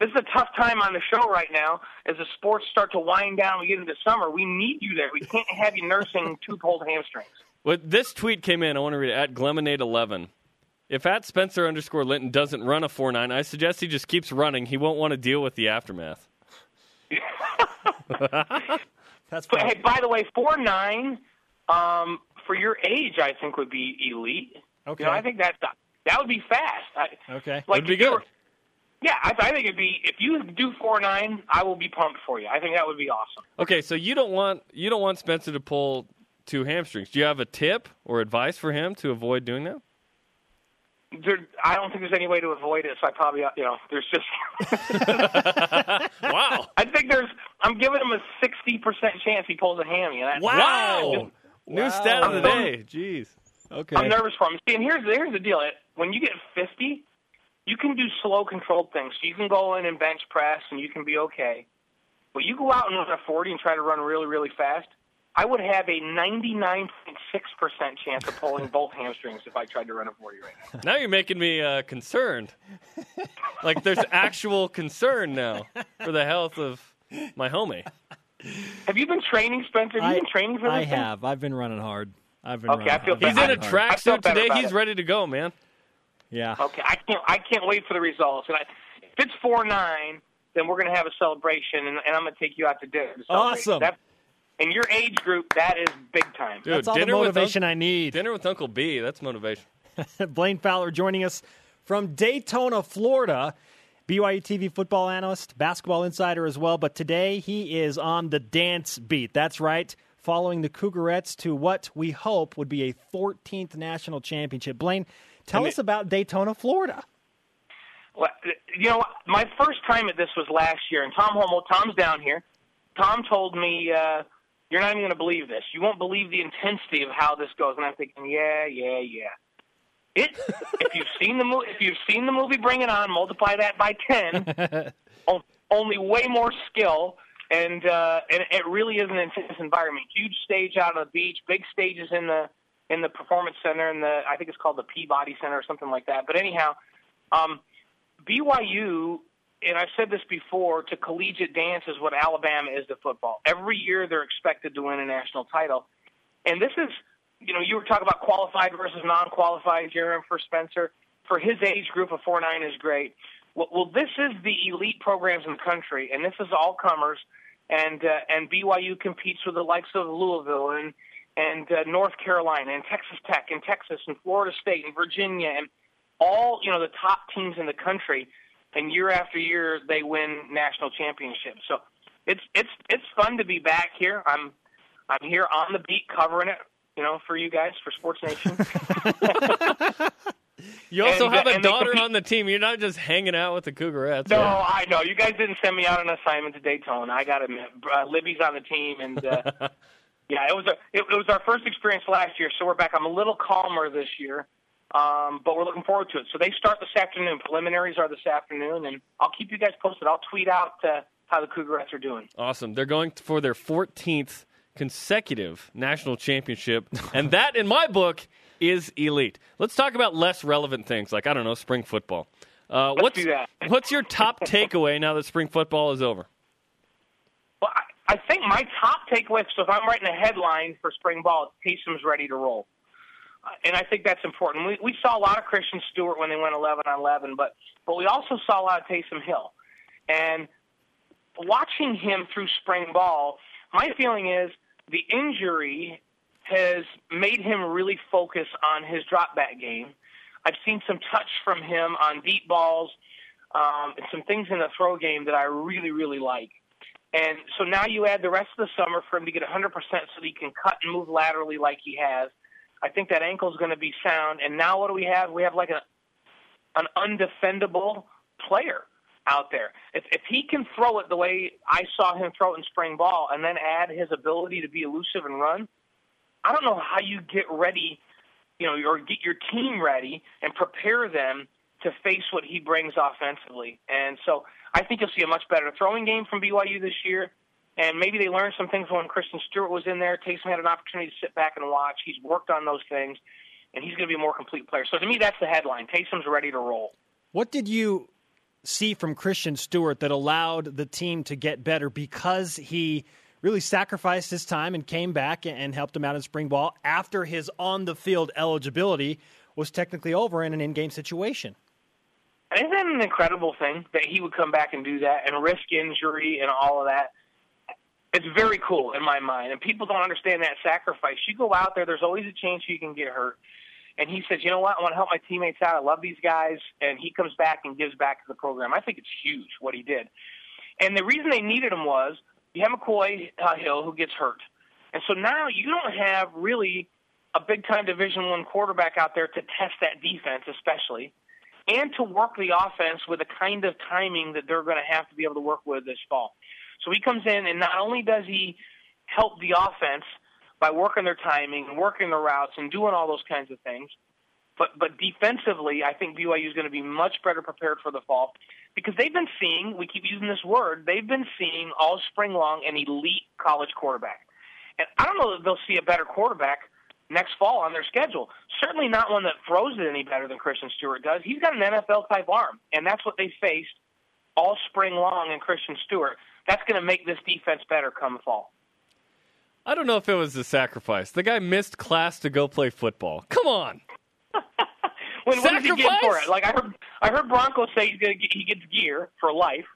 [0.00, 1.82] this is a tough time on the show right now.
[2.06, 4.30] As the sports start to wind down, we get into summer.
[4.30, 5.10] We need you there.
[5.12, 7.28] We can't have you nursing two pulled hamstrings.
[7.64, 8.78] Well, this tweet came in.
[8.78, 10.28] I want to read it at Glemonade11.
[10.88, 14.32] If at Spencer underscore Linton doesn't run a 4 9, I suggest he just keeps
[14.32, 14.66] running.
[14.66, 16.26] He won't want to deal with the aftermath.
[19.30, 21.18] That's But hey, by the way, four nine
[21.68, 22.18] um,
[22.50, 24.56] for your age, I think would be elite.
[24.88, 25.04] Okay.
[25.04, 26.90] You know, I think that's that would be fast.
[26.96, 27.62] I, Okay.
[27.68, 28.10] like Would be good.
[28.10, 28.24] were-
[29.02, 32.18] yeah, I, I think it'd be if you do four nine, I will be pumped
[32.26, 32.48] for you.
[32.48, 33.44] I think that would be awesome.
[33.60, 36.08] Okay, so you don't want you don't want Spencer to pull
[36.44, 37.10] two hamstrings.
[37.10, 39.76] Do you have a tip or advice for him to avoid doing that?
[41.24, 42.96] There, I don't think there's any way to avoid it.
[43.00, 44.26] So I probably, you know, there's just
[46.22, 46.66] Wow.
[46.76, 47.28] I think there's.
[47.62, 50.20] I'm giving him a sixty percent chance he pulls a hammy.
[50.20, 51.30] And that's, Wow.
[51.70, 52.84] New stat of the day.
[52.86, 53.28] Jeez.
[53.72, 53.96] Okay.
[53.96, 54.58] I'm nervous for him.
[54.68, 55.60] See, and here's here's the deal.
[55.94, 57.04] When you get 50,
[57.66, 59.14] you can do slow, controlled things.
[59.20, 61.66] So you can go in and bench press, and you can be okay.
[62.34, 64.88] But you go out and run a 40 and try to run really, really fast.
[65.36, 66.88] I would have a 99.6%
[68.04, 70.80] chance of pulling both hamstrings if I tried to run a 40 right now.
[70.84, 72.52] Now you're making me uh, concerned.
[73.62, 75.66] like there's actual concern now
[76.02, 76.80] for the health of
[77.36, 77.86] my homie.
[78.86, 80.00] Have you been training, Spencer?
[80.00, 80.72] Have you I, been training for this?
[80.72, 80.88] I thing?
[80.88, 81.24] have.
[81.24, 82.12] I've been running hard.
[82.42, 83.74] I've been Okay, running I feel I've in a running hard.
[83.90, 84.48] I feel tracksuit today.
[84.60, 84.74] He's it.
[84.74, 85.52] ready to go, man.
[86.30, 86.56] Yeah.
[86.58, 87.22] Okay, I can't.
[87.26, 88.48] I can't wait for the results.
[88.48, 88.60] And I,
[89.02, 90.20] if it's four nine,
[90.54, 92.80] then we're going to have a celebration, and, and I'm going to take you out
[92.80, 93.14] to dinner.
[93.16, 93.24] to.
[93.28, 93.80] Awesome.
[93.80, 93.98] That,
[94.58, 96.60] in your age group, that is big time.
[96.62, 98.12] Dude, That's all the dinner with motivation Unc- I need.
[98.12, 98.98] Dinner with Uncle B.
[99.00, 99.64] That's motivation.
[100.28, 101.42] Blaine Fowler joining us
[101.84, 103.54] from Daytona, Florida.
[104.10, 106.78] BYU TV football analyst, basketball insider as well.
[106.78, 109.32] But today he is on the dance beat.
[109.32, 114.78] That's right, following the Cougarettes to what we hope would be a 14th national championship.
[114.78, 115.06] Blaine,
[115.46, 117.04] tell us about Daytona, Florida.
[118.16, 118.30] Well,
[118.76, 122.20] you know, my first time at this was last year, and Tom Holmoe, Tom's down
[122.20, 122.42] here.
[122.96, 124.24] Tom told me, uh,
[124.70, 125.62] "You're not even going to believe this.
[125.72, 129.30] You won't believe the intensity of how this goes." And I'm thinking, "Yeah, yeah, yeah."
[130.14, 130.30] It.
[130.80, 133.78] if you've seen the movie, if you've seen the movie Bring It On, multiply that
[133.78, 134.92] by ten.
[135.70, 137.16] only way more skill,
[137.50, 140.06] and uh, and it really is an intense environment.
[140.14, 142.48] Huge stage out on the beach, big stages in the
[142.88, 145.90] in the performance center, and the I think it's called the Peabody Center or something
[145.90, 146.24] like that.
[146.26, 146.74] But anyhow,
[147.32, 147.60] um,
[148.28, 149.18] BYU,
[149.62, 153.40] and I've said this before, to collegiate dance is what Alabama is to football.
[153.46, 155.86] Every year they're expected to win a national title.
[156.46, 156.88] And this is,
[157.40, 160.92] you know, you were talking about qualified versus non-qualified, Jeremy, for Spencer.
[161.26, 163.14] For his age group, a 4-9 is great.
[163.54, 167.18] Well, well, this is the elite programs in the country, and this is all comers.
[167.68, 170.92] And uh, and BYU competes with the likes of Louisville and
[171.36, 175.68] and uh, North Carolina and Texas Tech and Texas and Florida State and Virginia and
[176.18, 178.28] all you know the top teams in the country,
[178.74, 181.60] and year after year they win national championships.
[181.68, 181.78] So
[182.26, 184.22] it's it's it's fun to be back here.
[184.26, 184.50] I'm
[185.08, 186.58] I'm here on the beat covering it,
[186.96, 188.56] you know, for you guys for Sports Nation.
[190.90, 192.48] You also And, have a they daughter on the team.
[192.48, 194.28] You're not just hanging out with the Cougarettes.
[194.28, 197.12] no, I know you guys didn't send me out on an assignment to Daytona.
[197.12, 199.42] I got to admit, uh, Libby's on the team, and uh,
[200.28, 202.90] yeah, it was a it, it was our first experience last year, so we're back.
[202.92, 204.46] I'm a little calmer this year.
[204.92, 206.26] Um, but we're looking forward to it.
[206.32, 207.38] So they start this afternoon.
[207.38, 210.08] Preliminaries are this afternoon, and I'll keep you guys posted.
[210.08, 212.28] I'll tweet out uh, how the Cougarettes are doing.
[212.36, 212.74] Awesome.
[212.74, 214.44] They're going for their 14th
[214.76, 218.26] consecutive national championship, and that, in my book,
[218.60, 219.38] is elite.
[219.58, 222.28] Let's talk about less relevant things, like I don't know, spring football.
[222.68, 223.20] Uh, what's
[223.68, 226.26] what's your top takeaway now that spring football is over?
[227.60, 229.44] Well, I, I think my top takeaway.
[229.56, 232.66] So if I'm writing a headline for spring ball, Taysom's ready to roll,
[233.44, 234.66] uh, and I think that's important.
[234.66, 237.56] We we saw a lot of Christian Stewart when they went 11 on 11, but
[237.86, 239.52] but we also saw a lot of Taysom Hill,
[240.08, 240.46] and
[241.38, 243.38] watching him through spring ball,
[243.72, 244.50] my feeling is
[244.90, 246.00] the injury
[246.42, 249.88] has made him really focus on his drop back game.
[250.44, 252.90] I've seen some touch from him on deep balls
[253.54, 256.50] um, and some things in the throw game that I really, really like.
[257.12, 259.70] And so now you add the rest of the summer for him to get 100%
[259.72, 262.30] so that he can cut and move laterally like he has.
[262.82, 264.40] I think that ankle's going to be sound.
[264.44, 265.30] And now what do we have?
[265.30, 265.82] We have like a,
[266.76, 268.04] an undefendable
[268.48, 268.84] player
[269.26, 269.72] out there.
[269.94, 272.96] If, if he can throw it the way I saw him throw it in spring
[272.96, 275.68] ball and then add his ability to be elusive and run,
[276.44, 277.98] I don't know how you get ready,
[278.58, 281.48] you know, or get your team ready and prepare them
[281.82, 283.78] to face what he brings offensively.
[283.88, 287.30] And so I think you'll see a much better throwing game from BYU this year.
[287.76, 290.18] And maybe they learned some things when Christian Stewart was in there.
[290.26, 292.00] Taysom had an opportunity to sit back and watch.
[292.04, 293.16] He's worked on those things,
[293.72, 294.84] and he's going to be a more complete player.
[294.90, 295.86] So to me, that's the headline.
[295.86, 296.92] Taysom's ready to roll.
[297.32, 298.08] What did you
[298.64, 303.04] see from Christian Stewart that allowed the team to get better because he
[303.42, 307.24] really sacrificed his time and came back and helped him out in spring ball after
[307.24, 309.18] his on the field eligibility
[309.56, 311.56] was technically over in an in game situation?
[312.54, 315.70] Isn't that an incredible thing that he would come back and do that and risk
[315.70, 317.12] injury and all of that?
[318.12, 321.16] It's very cool in my mind, and people don't understand that sacrifice.
[321.28, 323.38] You go out there, there's always a chance you can get hurt.
[324.00, 325.76] And he says, you know what, I want to help my teammates out.
[325.76, 326.56] I love these guys.
[326.80, 328.72] And he comes back and gives back to the program.
[328.72, 330.08] I think it's huge what he did.
[330.80, 332.16] And the reason they needed him was
[332.54, 334.40] you have McCoy uh, Hill who gets hurt.
[334.94, 336.88] And so now you don't have really
[337.34, 341.12] a big time Division One quarterback out there to test that defense, especially,
[341.68, 345.08] and to work the offense with the kind of timing that they're going to have
[345.10, 346.34] to be able to work with this fall.
[346.84, 348.56] So he comes in, and not only does he
[349.04, 350.04] help the offense
[350.60, 353.90] by working their timing and working their routes and doing all those kinds of things,
[354.58, 358.02] but but defensively, I think BYU is going to be much better prepared for the
[358.06, 358.34] fall
[358.74, 359.76] because they've been seeing.
[359.76, 360.84] We keep using this word.
[360.86, 364.20] They've been seeing all spring long an elite college quarterback,
[364.78, 366.58] and I don't know that they'll see a better quarterback
[367.08, 368.28] next fall on their schedule.
[368.62, 371.22] Certainly not one that throws it any better than Christian Stewart does.
[371.24, 373.74] He's got an NFL type arm, and that's what they faced
[374.36, 376.16] all spring long in Christian Stewart.
[376.46, 378.52] That's going to make this defense better come fall.
[379.66, 381.10] I don't know if it was a sacrifice.
[381.10, 383.24] The guy missed class to go play football.
[383.28, 383.80] Come on.
[385.24, 386.24] when what does he get for Sacrifice?
[386.24, 386.30] it?
[386.30, 389.66] Like I heard, I heard Bronco say he's gonna get, he gets gear for life,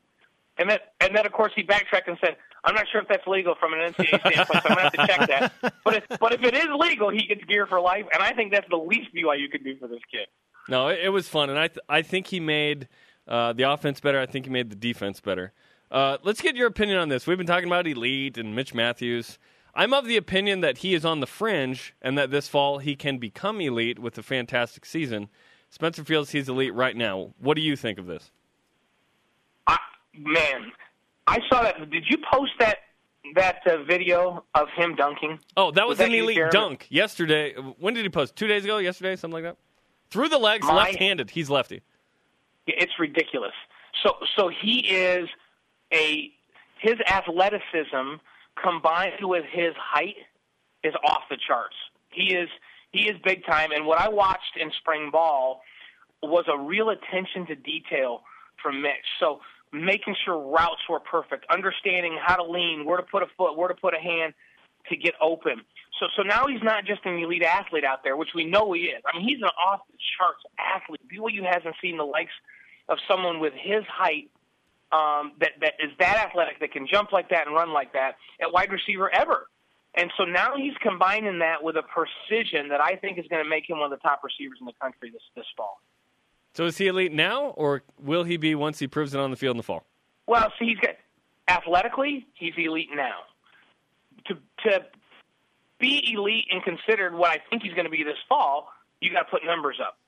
[0.58, 3.26] and then and then of course he backtracked and said, "I'm not sure if that's
[3.26, 6.32] legal from an NCAA standpoint, so I'm gonna have to check that." But if, but
[6.32, 9.14] if it is legal, he gets gear for life, and I think that's the least
[9.14, 10.26] BYU could do for this kid.
[10.66, 12.88] No, it, it was fun, and I th- I think he made
[13.28, 14.18] uh, the offense better.
[14.18, 15.52] I think he made the defense better.
[15.90, 17.26] Uh, let's get your opinion on this.
[17.26, 19.38] We've been talking about elite and Mitch Matthews.
[19.76, 22.94] I'm of the opinion that he is on the fringe, and that this fall he
[22.94, 25.28] can become elite with a fantastic season.
[25.68, 27.34] Spencer feels he's elite right now.
[27.38, 28.30] What do you think of this?
[29.66, 29.76] I,
[30.16, 30.70] man,
[31.26, 31.90] I saw that.
[31.90, 32.78] Did you post that
[33.34, 35.40] that uh, video of him dunking?
[35.56, 37.54] Oh, that was, Was an you, elite dunk yesterday.
[37.78, 38.36] When did he post?
[38.36, 38.78] Two days ago?
[38.78, 39.16] Yesterday?
[39.16, 39.56] Something like that?
[40.10, 41.30] Through the legs, My- left-handed.
[41.30, 41.82] He's lefty.
[42.66, 43.54] It's ridiculous.
[44.04, 45.28] So so he is
[45.92, 46.32] a
[46.78, 48.20] his athleticism
[48.62, 50.16] combined with his height
[50.82, 51.76] is off the charts.
[52.10, 52.48] He is
[52.92, 55.62] he is big time and what I watched in spring ball
[56.22, 58.22] was a real attention to detail
[58.62, 59.04] from Mitch.
[59.20, 59.40] So
[59.72, 63.68] making sure routes were perfect, understanding how to lean, where to put a foot, where
[63.68, 64.34] to put a hand
[64.88, 65.62] to get open.
[65.98, 68.82] So so now he's not just an elite athlete out there, which we know he
[68.82, 69.02] is.
[69.06, 71.00] I mean, he's an off the charts athlete.
[71.10, 72.32] BYU hasn't seen the likes
[72.88, 74.30] of someone with his height
[74.94, 78.16] um, that that is that athletic, that can jump like that and run like that
[78.40, 79.48] at wide receiver ever.
[79.96, 83.48] And so now he's combining that with a precision that I think is going to
[83.48, 85.80] make him one of the top receivers in the country this this fall.
[86.54, 89.36] So is he elite now, or will he be once he proves it on the
[89.36, 89.84] field in the fall?
[90.26, 90.94] Well, see, he's got
[91.48, 93.20] athletically, he's elite now.
[94.26, 94.84] To to
[95.80, 98.68] be elite and considered what I think he's going to be this fall,
[99.00, 99.98] you got to put numbers up.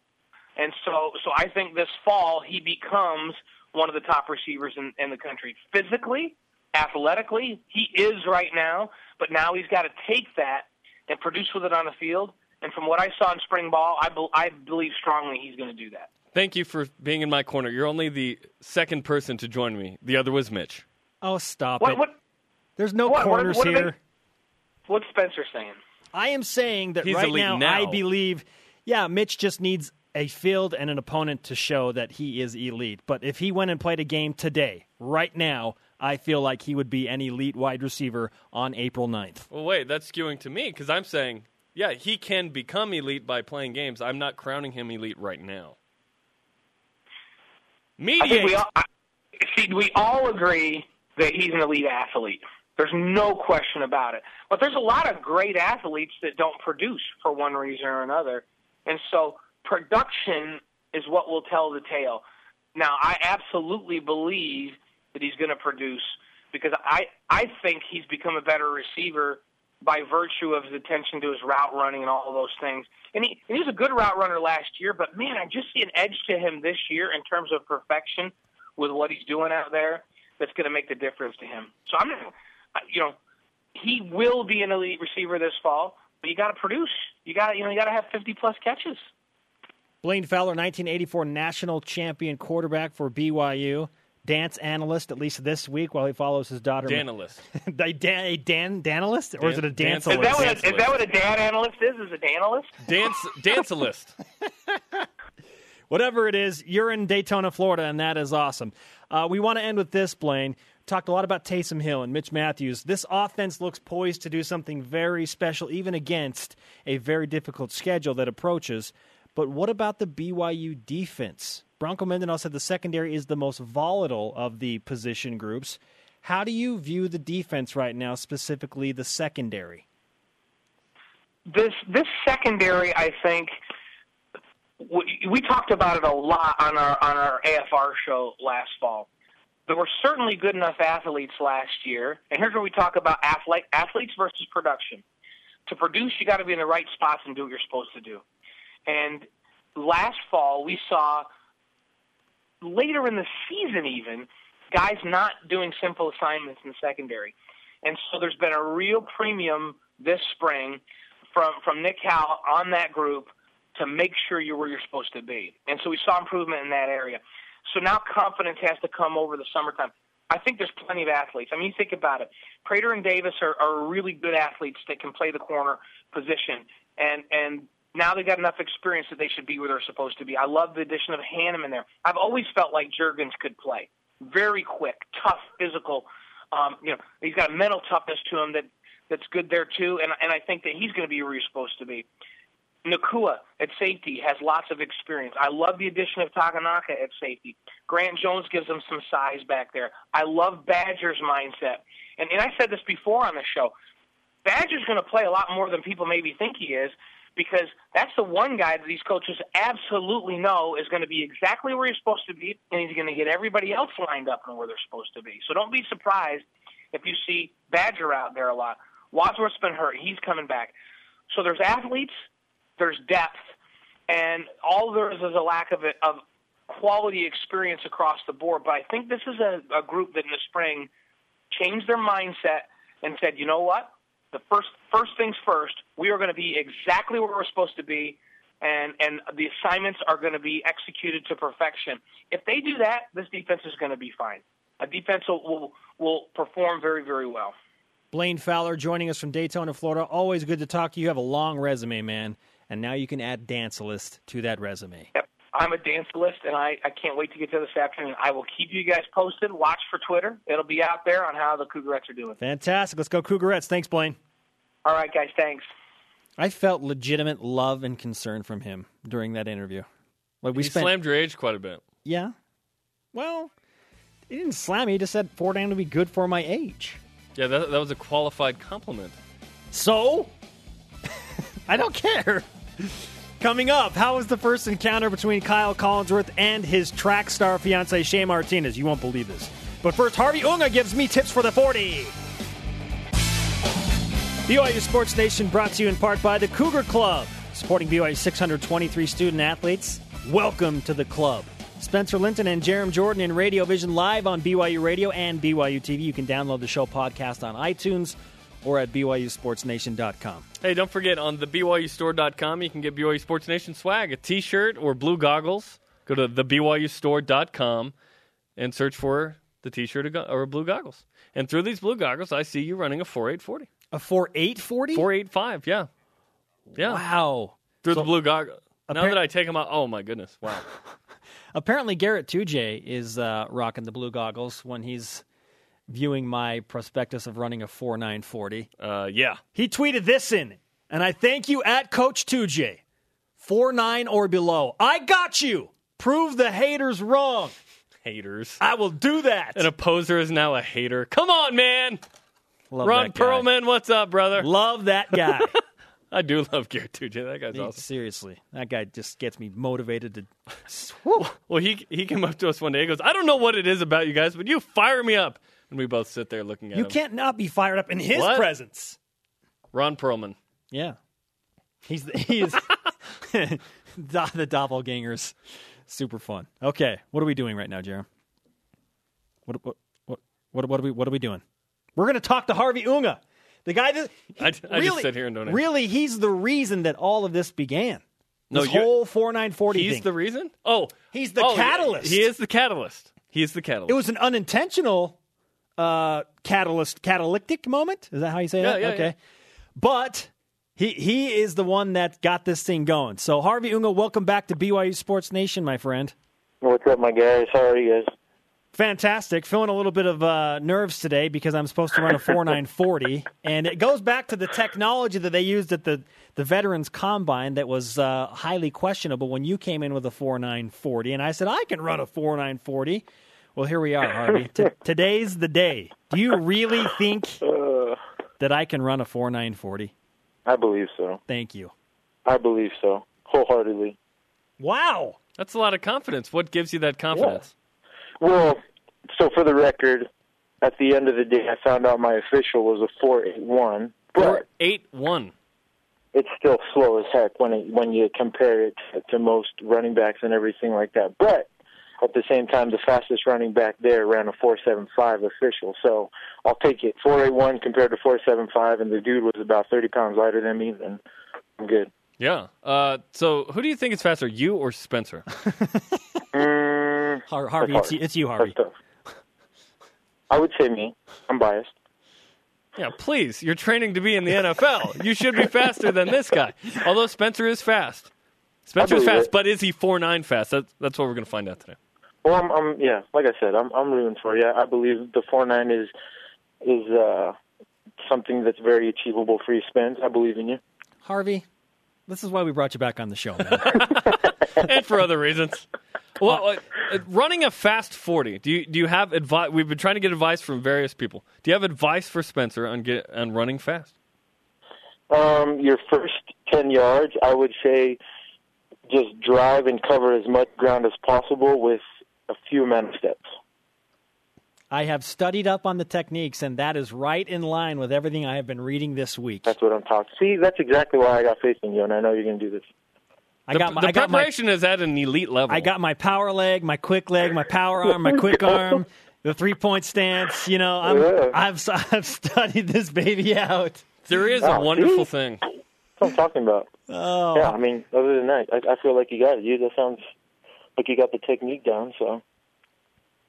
[0.56, 3.34] And so, so I think this fall he becomes
[3.76, 5.54] one of the top receivers in, in the country.
[5.72, 6.34] Physically,
[6.74, 8.90] athletically, he is right now.
[9.18, 10.62] But now he's got to take that
[11.08, 12.32] and produce with it on the field.
[12.62, 15.74] And from what I saw in spring ball, I, be, I believe strongly he's going
[15.74, 16.10] to do that.
[16.34, 17.70] Thank you for being in my corner.
[17.70, 19.96] You're only the second person to join me.
[20.02, 20.86] The other was Mitch.
[21.22, 21.98] Oh, stop What it.
[21.98, 22.10] what
[22.76, 23.96] There's no what- what- corners what are they- here.
[24.86, 25.72] what's Spencer saying?
[26.12, 27.74] I am saying that He's right now, now.
[27.74, 28.44] I believe,
[28.84, 33.00] yeah, Mitch just needs a field and an opponent to show that he is elite.
[33.06, 36.74] But if he went and played a game today, right now, I feel like he
[36.74, 39.48] would be an elite wide receiver on April 9th.
[39.50, 43.42] Well, wait, that's skewing to me because I'm saying, yeah, he can become elite by
[43.42, 44.00] playing games.
[44.00, 45.76] I'm not crowning him elite right now.
[47.98, 48.44] I think Mediate.
[48.44, 48.84] we all I,
[49.56, 49.72] see.
[49.72, 50.84] We all agree
[51.18, 52.40] that he's an elite athlete.
[52.78, 54.22] There's no question about it.
[54.48, 58.44] But there's a lot of great athletes that don't produce for one reason or another,
[58.86, 60.60] and so production
[60.94, 62.22] is what will tell the tale.
[62.74, 64.72] Now, I absolutely believe
[65.12, 66.02] that he's going to produce
[66.52, 69.40] because I I think he's become a better receiver
[69.82, 72.86] by virtue of his attention to his route running and all those things.
[73.14, 75.68] And he, and he was a good route runner last year, but man, I just
[75.74, 78.32] see an edge to him this year in terms of perfection
[78.76, 80.04] with what he's doing out there
[80.38, 81.66] that's going to make the difference to him.
[81.90, 82.10] So I'm,
[82.92, 83.14] you know,
[83.74, 86.90] he will be an elite receiver this fall, but you got to produce.
[87.24, 88.96] You got to, you know, you got to have 50 plus catches.
[90.06, 93.88] Blaine Fowler, 1984 national champion quarterback for BYU.
[94.24, 96.86] Dance analyst, at least this week, while he follows his daughter.
[96.86, 97.40] Danalist.
[97.66, 99.34] a Dan, a Dan Danalist?
[99.42, 101.06] Or is it a Dan- dance Is that, what Dance a, is that what a
[101.06, 101.96] dad analyst is?
[101.96, 102.86] Is a danalist?
[102.86, 104.06] Dance, dancealist.
[105.88, 108.72] Whatever it is, you're in Daytona, Florida, and that is awesome.
[109.10, 110.54] Uh, we want to end with this, Blaine.
[110.86, 112.84] Talked a lot about Taysom Hill and Mitch Matthews.
[112.84, 116.54] This offense looks poised to do something very special, even against
[116.86, 118.92] a very difficult schedule that approaches.
[119.36, 121.62] But what about the BYU defense?
[121.78, 125.78] Bronco Mendenhall said the secondary is the most volatile of the position groups.
[126.22, 129.86] How do you view the defense right now, specifically the secondary?
[131.44, 133.50] This this secondary, I think,
[134.78, 139.08] we, we talked about it a lot on our on our AFR show last fall.
[139.66, 143.64] There were certainly good enough athletes last year, and here's where we talk about athlete,
[143.72, 145.02] athletes versus production.
[145.68, 147.92] To produce, you got to be in the right spots and do what you're supposed
[147.94, 148.20] to do.
[148.86, 149.26] And
[149.74, 151.24] last fall, we saw
[152.62, 154.26] later in the season, even
[154.72, 157.34] guys not doing simple assignments in the secondary.
[157.84, 160.80] And so there's been a real premium this spring
[161.32, 163.28] from from Nick Howell on that group
[163.78, 165.54] to make sure you're where you're supposed to be.
[165.68, 167.18] And so we saw improvement in that area.
[167.74, 169.90] So now confidence has to come over the summertime.
[170.30, 171.50] I think there's plenty of athletes.
[171.52, 172.30] I mean, you think about it.
[172.64, 175.78] Prater and Davis are, are really good athletes that can play the corner
[176.12, 176.64] position,
[176.98, 177.62] and and
[177.96, 180.36] now they've got enough experience that they should be where they're supposed to be.
[180.36, 181.86] I love the addition of Hannum in there.
[182.04, 183.88] I've always felt like Jurgens could play.
[184.20, 186.04] Very quick, tough, physical.
[186.52, 188.64] Um, you know, he's got a mental toughness to him that
[189.10, 191.42] that's good there too, and and I think that he's going to be where he's
[191.48, 192.06] supposed to be.
[192.86, 195.34] Nacua at safety has lots of experience.
[195.40, 197.56] I love the addition of Takanaka at safety.
[197.86, 199.90] Grant Jones gives them some size back there.
[200.14, 201.78] I love Badger's mindset.
[202.16, 203.72] And, and I said this before on the show.
[204.44, 206.92] Badger's going to play a lot more than people maybe think he is
[207.36, 211.74] because that's the one guy that these coaches absolutely know is going to be exactly
[211.74, 214.56] where he's supposed to be, and he's going to get everybody else lined up and
[214.56, 215.40] where they're supposed to be.
[215.46, 216.44] So don't be surprised
[216.92, 218.78] if you see Badger out there a lot.
[219.12, 220.72] Wadsworth's been hurt; he's coming back.
[221.34, 222.12] So there's athletes,
[222.78, 223.36] there's depth,
[224.08, 226.16] and all there is is a lack of it, of
[226.66, 228.62] quality experience across the board.
[228.64, 230.88] But I think this is a, a group that in the spring
[231.50, 232.66] changed their mindset
[233.02, 233.90] and said, you know what?
[234.36, 237.82] The first first things first, we are going to be exactly where we're supposed to
[237.82, 238.18] be,
[238.60, 241.98] and and the assignments are going to be executed to perfection.
[242.30, 244.40] If they do that, this defense is going to be fine.
[244.80, 247.54] A defense will will, will perform very very well.
[248.10, 250.04] Blaine Fowler joining us from Daytona, Florida.
[250.04, 251.04] Always good to talk to you.
[251.04, 252.36] You have a long resume, man,
[252.68, 255.08] and now you can add dance list to that resume.
[255.14, 255.30] Yep.
[255.54, 258.14] I'm a dance list, and I, I can't wait to get to this afternoon.
[258.22, 259.50] I will keep you guys posted.
[259.50, 260.36] Watch for Twitter.
[260.46, 262.36] It'll be out there on how the Cougarettes are doing.
[262.36, 262.98] Fantastic.
[262.98, 263.64] Let's go Cougarettes.
[263.64, 264.16] Thanks, Blaine.
[264.86, 265.30] All right, guys.
[265.36, 265.64] Thanks.
[266.38, 269.82] I felt legitimate love and concern from him during that interview.
[270.42, 271.82] Like we he spent, slammed your age quite a bit.
[272.04, 272.32] Yeah.
[273.12, 273.50] Well,
[274.28, 274.92] he didn't slam me.
[274.92, 276.98] He just said four down would be good for my age.
[277.34, 279.12] Yeah, that, that was a qualified compliment.
[279.72, 280.28] So,
[281.68, 282.44] I don't care.
[283.40, 288.04] Coming up, how was the first encounter between Kyle Collinsworth and his track star fiance
[288.04, 288.78] Shea Martinez?
[288.78, 289.50] You won't believe this.
[289.82, 292.06] But first, Harvey Unga gives me tips for the 40.
[294.46, 299.04] BYU Sports Nation brought to you in part by the Cougar Club, supporting BYU 623
[299.04, 299.98] student athletes.
[300.30, 301.44] Welcome to the club.
[301.80, 305.98] Spencer Linton and Jarom Jordan in Radio Vision live on BYU Radio and BYU TV.
[305.98, 308.14] You can download the show podcast on iTunes
[308.64, 310.44] or at BYUSportsNation.com.
[310.62, 314.40] Hey, don't forget on the BYUStore.com, you can get BYU Sports Nation swag, a t
[314.40, 315.80] shirt or blue goggles.
[316.04, 317.94] Go to the BYUStore.com
[318.56, 321.04] and search for the t shirt or blue goggles.
[321.34, 323.66] And through these blue goggles, I see you running a 4840.
[323.96, 324.94] A 4840?
[324.94, 325.86] 485, yeah.
[326.76, 326.92] Yeah.
[326.92, 327.54] Wow.
[327.82, 328.60] Through So- the blue goggles.
[328.88, 330.56] Now that I take them out, oh my goodness, wow.
[331.56, 335.24] Apparently, Garrett Tujague is uh, rocking the blue goggles when he's
[335.88, 338.68] viewing my prospectus of running a 4940.
[338.78, 339.36] Uh, yeah.
[339.52, 340.54] He tweeted this in,
[340.90, 342.78] and I thank you at Coach Tujague.
[343.38, 344.76] 49 or below.
[344.78, 345.70] I got you.
[345.98, 347.50] Prove the haters wrong.
[348.04, 348.56] Haters.
[348.60, 349.54] I will do that.
[349.56, 351.06] An opposer is now a hater.
[351.06, 351.98] Come on, man.
[352.70, 353.12] Love Ron.
[353.12, 354.42] Perlman, what's up, brother?
[354.42, 355.40] Love that guy.
[356.12, 357.12] I do love Tujague.
[357.24, 357.80] That guy's He- awesome.
[357.80, 360.26] Seriously, that guy just gets me motivated to.
[361.48, 362.80] Well, he he came up to us one day.
[362.80, 365.14] He goes, "I don't know what it is about you guys, but you fire me
[365.16, 365.38] up."
[365.70, 366.88] And we both sit there looking at You him.
[366.88, 368.36] You can't not be fired up in his What?
[368.36, 368.98] presence.
[369.72, 370.34] Ron Perlman.
[370.70, 370.94] Yeah,
[371.80, 372.52] he's the, he is
[373.32, 373.58] the,
[373.96, 375.34] the doppelgangers.
[375.86, 376.46] Super fun.
[376.62, 378.06] Okay, what are we doing right now, Jarom?
[379.44, 379.76] What what
[380.06, 380.18] what
[380.52, 381.42] what what are we what are we doing?
[381.96, 383.20] We're going to talk to Harvey Unga,
[383.64, 385.52] the guy that I, I just really, sit here and don't.
[385.52, 388.00] really he's the reason that all of this began.
[388.50, 390.02] No, This you- whole four nine forty He's thing.
[390.02, 390.50] the reason.
[390.64, 392.08] Oh, He's the oh, catalyst.
[392.12, 393.12] He is the catalyst.
[393.28, 393.90] He is the catalyst.
[393.90, 395.18] it was an unintentional
[395.76, 398.08] uh, catalyst catalytic moment.
[398.12, 398.80] Is that how you say Yeah, that?
[398.80, 399.04] yeah, okay.
[399.06, 399.12] yeah.
[399.74, 400.30] But
[400.76, 403.18] he he is the one that got this thing going.
[403.18, 406.12] So Harvey Unga, welcome back to BYU Sports Nation, my friend.
[406.60, 407.46] What's up, my guys?
[407.52, 408.14] How are you guys?
[408.76, 409.46] Fantastic.
[409.46, 413.24] Feeling a little bit of uh, nerves today because I'm supposed to run a 4940.
[413.44, 416.02] and it goes back to the technology that they used at the,
[416.34, 421.14] the Veterans Combine that was uh, highly questionable when you came in with a 4940.
[421.14, 423.06] And I said, I can run a 4940.
[423.54, 424.50] Well, here we are, Harvey.
[424.52, 425.90] T- today's the day.
[426.10, 427.26] Do you really think
[428.40, 429.94] that I can run a 4940?
[430.44, 431.22] I believe so.
[431.26, 431.70] Thank you.
[432.26, 433.06] I believe so.
[433.24, 433.96] Wholeheartedly.
[434.60, 435.16] Wow.
[435.38, 436.30] That's a lot of confidence.
[436.30, 437.55] What gives you that confidence?
[438.20, 438.56] Well,
[439.20, 440.08] so for the record,
[440.62, 443.38] at the end of the day, I found out my official was a four eight
[443.40, 443.92] one.
[444.14, 445.32] Four eight one.
[446.14, 449.92] it's still slow as heck when it, when you compare it to, to most running
[449.94, 451.14] backs and everything like that.
[451.18, 451.50] But
[452.02, 456.10] at the same time, the fastest running back there ran a 475 official, so
[456.44, 456.94] I'll take it.
[457.02, 460.98] 481 compared to 475, and the dude was about 30 pounds lighter than me, then
[461.58, 461.90] I'm good.
[462.18, 462.46] Yeah.
[462.62, 465.22] Uh, so who do you think is faster, you or Spencer?
[467.28, 468.54] Har- Harvey, it's, it's you, Harvey.
[470.30, 470.94] I would say me.
[471.28, 471.70] I'm biased.
[472.78, 473.42] Yeah, please.
[473.42, 475.02] You're training to be in the NFL.
[475.04, 476.52] You should be faster than this guy.
[476.84, 478.10] Although Spencer is fast.
[478.64, 479.32] Spencer's believe fast, it.
[479.32, 480.50] but is he four nine fast?
[480.50, 481.76] That's that's what we're going to find out today.
[482.24, 484.44] Well, I'm, I'm yeah, like I said, I'm I'm rooting for you.
[484.44, 485.88] I believe the four nine is
[486.60, 487.32] is uh,
[488.08, 489.98] something that's very achievable for you, Spence.
[490.02, 490.58] I believe in you.
[491.00, 491.44] Harvey,
[492.08, 493.60] This is why we brought you back on the show, man.
[494.68, 495.68] and for other reasons.
[496.20, 496.56] Well, uh,
[496.92, 498.38] uh, running a fast forty.
[498.38, 499.50] Do you do you have advice?
[499.50, 501.24] We've been trying to get advice from various people.
[501.42, 503.94] Do you have advice for Spencer on get on running fast?
[505.10, 506.14] Um, your first
[506.52, 507.98] 10 yards, I would say
[508.90, 511.80] just drive and cover as much ground as possible with
[512.28, 513.24] a few amount of steps.
[514.68, 518.26] I have studied up on the techniques, and that is right in line with everything
[518.26, 519.44] I have been reading this week.
[519.44, 520.12] That's what I'm talking.
[520.18, 522.44] See, that's exactly why I got faith in you, and I know you're going to
[522.44, 522.64] do this.
[523.48, 525.54] I the got my, the I got my, preparation is at an elite level.
[525.54, 528.86] I got my power leg, my quick leg, my power arm, my quick arm,
[529.22, 530.48] the three point stance.
[530.48, 531.30] You know, I'm, Yeah.
[531.32, 533.82] I've I've studied this baby out.
[534.08, 535.10] there is Oh, a wonderful see?
[535.10, 535.38] thing.
[535.40, 535.54] That's
[535.98, 536.68] what I'm talking about.
[536.88, 539.44] Oh, Yeah, I mean, other than that, I, I feel like you got it.
[539.44, 540.00] You that sounds
[540.76, 541.94] like you got the technique down.
[541.98, 542.22] So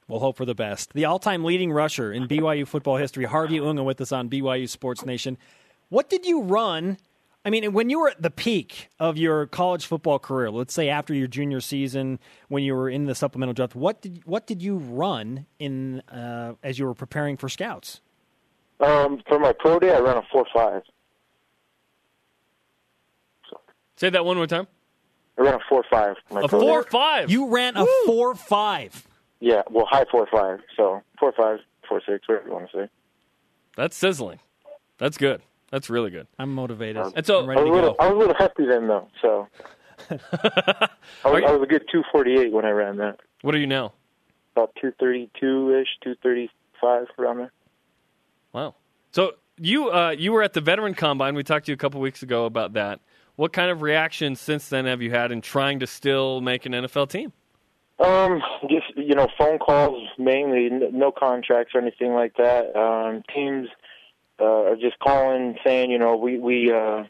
[0.08, 0.94] We'll hope for the best.
[0.94, 5.06] The all-time leading rusher in BYU football history, Harvey Unga, with us on BYU Sports
[5.06, 5.38] Nation.
[5.90, 6.98] What did you run?
[7.48, 10.90] I mean, when you were at the peak of your college football career, let's say
[10.90, 12.20] after your junior season,
[12.50, 16.56] when you were in the supplemental draft, what did what did you run in uh,
[16.62, 18.02] as you were preparing for scouts?
[18.82, 20.82] um, for my pro day, I ran a four five.
[23.96, 24.68] Say that one more time.
[25.38, 26.18] I ran a four five.
[26.30, 26.90] My A pro four day.
[26.92, 27.32] five.
[27.32, 29.08] You ran a four five.
[29.40, 30.60] Yeah, well, high four five.
[30.76, 32.90] So four five, four six, whatever you want to say.
[33.78, 34.42] That's sizzling.
[34.98, 35.42] That's good.
[35.72, 36.28] That's really good.
[36.40, 37.06] I'm motivated.
[37.16, 37.96] And so- I'm ready was, to a little, go.
[38.00, 39.08] I was a little hefty then, though.
[39.22, 39.48] So
[40.10, 40.90] I
[41.26, 43.20] was, I was a good two forty eight when I ran that.
[43.42, 43.94] What are you now?
[44.56, 46.50] About two thirty two ish, two thirty
[46.80, 47.52] five around there.
[48.54, 48.76] Wow.
[49.12, 51.36] So you uh, you were at the veteran combine.
[51.36, 53.00] We talked to you a couple weeks ago about that.
[53.36, 56.72] What kind of reaction since then have you had in trying to still make an
[56.72, 57.34] NFL team?
[58.00, 62.76] Um, just you know, phone calls mainly, no contracts or anything like that.
[62.76, 63.70] Um, teams
[64.40, 67.04] uh, are just calling, saying, you know, we we uh,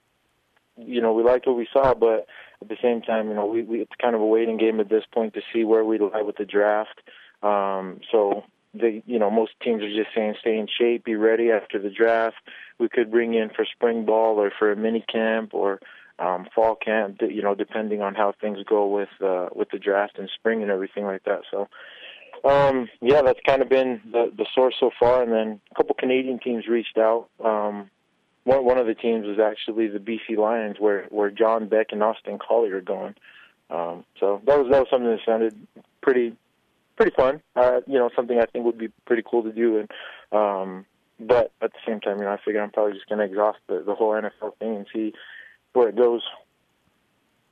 [0.78, 2.28] you know we liked what we saw, but
[2.62, 4.90] at the same time, you know, we, we it's kind of a waiting game at
[4.90, 7.02] this point to see where we lie with the draft.
[7.44, 11.52] Um, so they, you know, most teams are just saying, stay in shape, be ready
[11.52, 12.38] after the draft.
[12.80, 15.80] We could bring in for spring ball or for a mini camp or
[16.20, 20.18] um, fall camp, you know, depending on how things go with uh, with the draft
[20.18, 21.42] and spring and everything like that.
[21.52, 21.68] So,
[22.44, 25.24] um, yeah, that's kind of been the the source so far.
[25.24, 27.28] And then a couple Canadian teams reached out.
[27.44, 27.90] Um,
[28.44, 32.02] one one of the teams was actually the BC Lions, where where John Beck and
[32.02, 33.16] Austin Collie are going.
[33.70, 35.56] Um, so that was that was something that sounded
[36.02, 36.36] pretty
[36.96, 37.42] pretty fun.
[37.56, 39.80] Uh, you know, something I think would be pretty cool to do.
[39.80, 39.92] And
[40.32, 40.86] um,
[41.20, 43.60] but at the same time, you know, I figure I'm probably just going to exhaust
[43.68, 45.14] the, the whole NFL thing and see
[45.74, 46.22] where it goes.